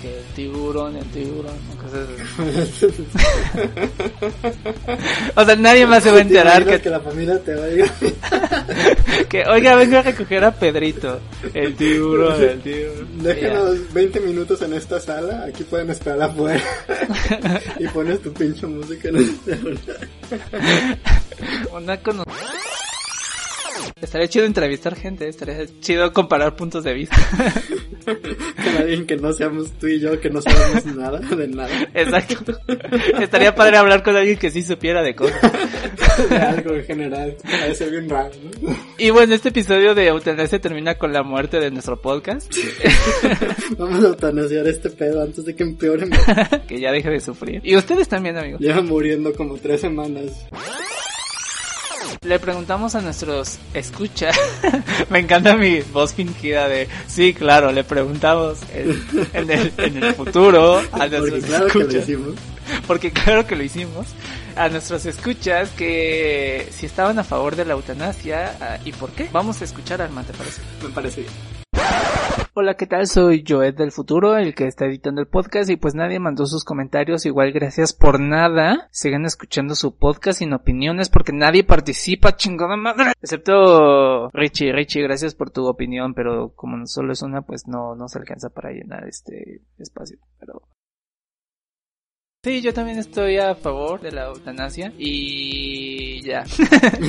que 0.00 0.18
el 0.18 0.24
tiburón, 0.34 0.96
el 0.96 1.04
tiburón, 1.06 1.54
o 1.72 1.76
cosas. 1.82 2.06
O 5.36 5.44
sea, 5.44 5.56
nadie 5.56 5.86
más 5.86 6.02
se 6.02 6.10
va 6.10 6.18
a 6.18 6.22
enterar 6.22 6.64
¿Te 6.64 6.70
imaginas 6.70 6.76
que, 6.78 6.82
que 6.82 6.90
la 6.90 7.00
familia 7.00 7.38
te 7.40 7.54
oiga. 7.54 7.86
que, 9.28 9.44
oiga, 9.46 9.74
vengo 9.76 9.98
a 9.98 10.02
recoger 10.02 10.44
a 10.44 10.50
Pedrito. 10.52 11.20
El 11.54 11.74
tiburón, 11.76 12.42
el 12.42 12.60
tiburón. 12.60 13.08
Déjenos 13.22 13.92
20 13.92 14.20
minutos 14.20 14.62
en 14.62 14.72
esta 14.74 15.00
sala, 15.00 15.44
aquí 15.48 15.64
pueden 15.64 15.90
esperar 15.90 16.22
afuera. 16.22 16.62
y 17.78 17.86
pones 17.88 18.20
tu 18.22 18.32
pinche 18.32 18.66
música 18.66 19.08
en 19.08 19.16
el 19.16 19.36
celular. 19.44 20.08
Una 21.72 21.96
cono- 22.02 22.24
Estaría 24.00 24.28
chido 24.28 24.46
entrevistar 24.46 24.94
gente, 24.94 25.28
estaría 25.28 25.66
chido 25.80 26.12
comparar 26.12 26.56
puntos 26.56 26.84
de 26.84 26.94
vista. 26.94 27.16
Con 28.04 28.76
alguien 28.76 29.06
que 29.06 29.16
no 29.16 29.32
seamos 29.32 29.72
tú 29.72 29.86
y 29.86 30.00
yo, 30.00 30.18
que 30.20 30.30
no 30.30 30.40
sabemos 30.40 30.86
nada 30.86 31.18
de 31.18 31.48
nada. 31.48 31.88
Exacto. 31.94 32.58
Estaría 33.20 33.54
padre 33.54 33.76
hablar 33.76 34.02
con 34.02 34.16
alguien 34.16 34.38
que 34.38 34.50
sí 34.50 34.62
supiera 34.62 35.02
de 35.02 35.14
cosas. 35.14 35.40
De 36.28 36.36
algo 36.36 36.74
en 36.74 36.84
general. 36.84 37.36
A 37.44 37.66
veces 37.66 37.90
bien 37.90 38.08
raro, 38.08 38.30
¿no? 38.60 38.76
Y 38.98 39.10
bueno, 39.10 39.34
este 39.34 39.50
episodio 39.50 39.94
de 39.94 40.08
Eutanasia 40.08 40.60
termina 40.60 40.96
con 40.96 41.12
la 41.12 41.22
muerte 41.22 41.58
de 41.60 41.70
nuestro 41.70 42.00
podcast. 42.00 42.52
Vamos 43.78 44.04
a 44.04 44.08
eutanasiar 44.08 44.66
este 44.66 44.90
pedo 44.90 45.22
antes 45.22 45.44
de 45.44 45.54
que 45.54 45.62
empeore. 45.62 46.08
que 46.68 46.80
ya 46.80 46.92
deje 46.92 47.10
de 47.10 47.20
sufrir. 47.20 47.60
Y 47.64 47.76
ustedes 47.76 48.08
también, 48.08 48.36
amigos. 48.36 48.60
Lleva 48.60 48.82
muriendo 48.82 49.32
como 49.32 49.56
tres 49.56 49.80
semanas. 49.80 50.46
Le 52.22 52.38
preguntamos 52.38 52.94
a 52.94 53.00
nuestros 53.00 53.58
escucha. 53.74 54.30
Me 55.10 55.20
encanta 55.20 55.56
mi 55.56 55.80
voz 55.80 56.14
fingida 56.14 56.68
de 56.68 56.88
sí, 57.06 57.34
claro, 57.34 57.72
le 57.72 57.84
preguntamos 57.84 58.58
en, 58.74 59.02
en 59.32 59.50
el, 59.50 59.72
en 59.78 60.02
el 60.02 60.14
futuro 60.14 60.78
a 60.78 60.82
Porque 60.90 61.08
nuestros 61.10 61.44
claro 61.44 61.66
que 61.66 61.78
lo 61.78 61.84
escuchas. 61.84 62.02
hicimos. 62.04 62.34
porque 62.86 63.10
claro 63.12 63.46
que 63.46 63.56
lo 63.56 63.62
hicimos, 63.62 64.06
a 64.56 64.68
nuestros 64.68 65.06
escuchas 65.06 65.70
que 65.70 66.68
si 66.70 66.86
estaban 66.86 67.18
a 67.18 67.24
favor 67.24 67.56
de 67.56 67.64
la 67.64 67.72
eutanasia 67.74 68.56
ah, 68.60 68.78
y 68.84 68.92
por 68.92 69.10
qué. 69.10 69.28
Vamos 69.32 69.60
a 69.60 69.64
escuchar 69.64 70.00
a 70.00 70.04
Arma, 70.04 70.22
¿te 70.22 70.32
parece? 70.32 70.60
Me 70.82 70.90
parece 70.90 71.22
bien. 71.22 71.59
Hola, 72.62 72.74
¿qué 72.74 72.86
tal? 72.86 73.06
Soy 73.06 73.42
Joed 73.48 73.74
del 73.74 73.90
futuro, 73.90 74.36
el 74.36 74.54
que 74.54 74.66
está 74.66 74.84
editando 74.84 75.22
el 75.22 75.28
podcast 75.28 75.70
y 75.70 75.76
pues 75.76 75.94
nadie 75.94 76.18
mandó 76.18 76.44
sus 76.44 76.62
comentarios, 76.62 77.24
igual 77.24 77.52
gracias 77.52 77.94
por 77.94 78.20
nada. 78.20 78.86
Sigan 78.90 79.24
escuchando 79.24 79.74
su 79.74 79.96
podcast 79.96 80.40
sin 80.40 80.52
opiniones 80.52 81.08
porque 81.08 81.32
nadie 81.32 81.64
participa, 81.64 82.36
chingada 82.36 82.76
madre. 82.76 83.12
Excepto 83.22 84.28
Richie, 84.34 84.74
Richie, 84.74 85.04
gracias 85.04 85.34
por 85.34 85.50
tu 85.50 85.66
opinión, 85.66 86.12
pero 86.12 86.52
como 86.54 86.84
solo 86.86 87.14
es 87.14 87.22
una, 87.22 87.40
pues 87.40 87.66
no, 87.66 87.94
no 87.94 88.08
se 88.08 88.18
alcanza 88.18 88.50
para 88.50 88.72
llenar 88.72 89.08
este 89.08 89.62
espacio, 89.78 90.18
pero... 90.38 90.60
Sí, 92.42 92.62
yo 92.62 92.72
también 92.72 92.98
estoy 92.98 93.36
a 93.36 93.54
favor 93.54 94.00
de 94.00 94.12
la 94.12 94.28
eutanasia 94.28 94.94
y 94.96 96.22
ya. 96.22 96.42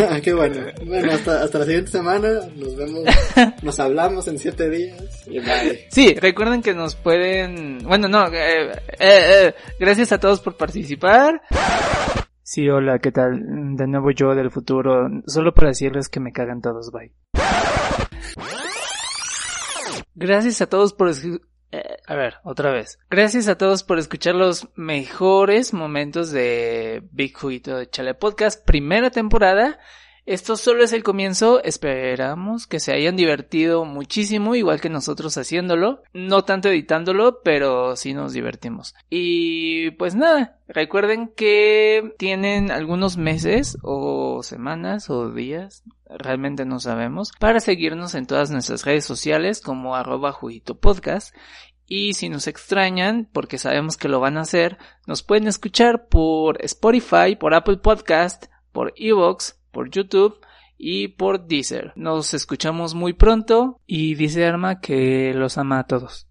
Ah, 0.10 0.20
Qué 0.22 0.34
bueno. 0.34 0.60
Bueno, 0.86 1.14
hasta, 1.14 1.44
hasta 1.44 1.60
la 1.60 1.66
siguiente 1.66 1.90
semana. 1.90 2.28
Nos 2.54 2.76
vemos. 2.76 3.04
Nos 3.64 3.80
hablamos 3.80 4.28
en 4.28 4.38
siete 4.38 4.70
días. 4.70 5.26
Y 5.28 5.40
bye. 5.40 5.88
Sí, 5.90 6.16
recuerden 6.16 6.62
que 6.62 6.74
nos 6.74 6.96
pueden... 6.96 7.78
Bueno, 7.80 8.10
no, 8.10 8.28
eh, 8.28 8.72
eh, 8.72 8.76
eh, 9.00 9.56
gracias 9.80 10.12
a 10.12 10.20
todos 10.20 10.42
por 10.42 10.58
participar. 10.58 11.42
Sí, 12.44 12.68
hola, 12.68 13.00
¿qué 13.00 13.14
tal? 13.14 13.40
De 13.78 13.88
nuevo 13.88 14.12
yo 14.12 14.36
del 14.36 14.52
futuro, 14.52 15.08
solo 15.28 15.54
para 15.54 15.70
decirles 15.70 16.10
que 16.10 16.20
me 16.20 16.34
cagan 16.34 16.60
todos, 16.60 16.92
bye. 16.92 17.14
Gracias 20.14 20.62
a 20.62 20.68
todos 20.68 20.92
por... 20.92 21.10
eh, 21.72 21.98
a 22.06 22.16
ver, 22.16 22.36
otra 22.44 22.72
vez. 22.72 23.00
Gracias 23.10 23.48
a 23.48 23.58
todos 23.58 23.84
por 23.84 23.98
escuchar 23.98 24.36
los 24.36 24.68
mejores 24.76 25.74
momentos 25.74 26.32
de 26.32 27.04
Big 27.12 27.36
Juguito 27.36 27.78
de 27.78 27.90
Chale 27.90 28.14
Podcast, 28.14 28.66
primera 28.66 29.10
temporada. 29.10 29.80
Esto 30.28 30.56
solo 30.56 30.84
es 30.84 30.94
el 30.94 31.02
comienzo, 31.02 31.64
esperamos 31.64 32.68
que 32.68 32.80
se 32.80 32.94
hayan 32.94 33.16
divertido 33.16 33.86
muchísimo, 33.86 34.54
igual 34.54 34.80
que 34.80 34.90
nosotros 34.90 35.36
haciéndolo, 35.36 36.04
no 36.14 36.44
tanto 36.44 36.70
editándolo, 36.70 37.42
pero 37.44 37.96
sí 37.96 38.14
nos 38.14 38.32
divertimos. 38.32 38.94
Y 39.10 39.92
pues 39.92 40.14
nada, 40.14 40.60
recuerden 40.68 41.30
que 41.36 42.14
tienen 42.20 42.70
algunos 42.70 43.18
meses 43.18 43.80
o 43.82 44.21
semanas 44.48 45.10
o 45.10 45.32
días, 45.32 45.84
realmente 46.06 46.66
no 46.66 46.80
sabemos, 46.80 47.32
para 47.40 47.60
seguirnos 47.60 48.16
en 48.16 48.26
todas 48.26 48.52
nuestras 48.52 48.86
redes 48.86 49.06
sociales 49.06 49.62
como 49.62 49.96
arroba 49.96 50.32
juguito 50.32 50.80
podcast. 50.80 51.36
Y 51.86 52.14
si 52.14 52.30
nos 52.30 52.48
extrañan, 52.48 53.28
porque 53.34 53.58
sabemos 53.58 53.98
que 53.98 54.08
lo 54.08 54.20
van 54.20 54.38
a 54.38 54.42
hacer, 54.42 54.78
nos 55.08 55.24
pueden 55.24 55.48
escuchar 55.48 56.08
por 56.08 56.64
Spotify, 56.64 57.36
por 57.38 57.54
Apple 57.54 57.78
Podcast, 57.78 58.46
por 58.72 58.94
Evox, 58.96 59.60
por 59.72 59.90
YouTube 59.90 60.40
y 60.78 61.10
por 61.10 61.48
Deezer. 61.48 61.92
Nos 61.96 62.34
escuchamos 62.34 62.96
muy 62.96 63.14
pronto 63.14 63.80
y 63.86 64.16
dice 64.16 64.46
Arma 64.46 64.80
que 64.80 65.34
los 65.34 65.58
ama 65.58 65.80
a 65.80 65.88
todos. 65.88 66.31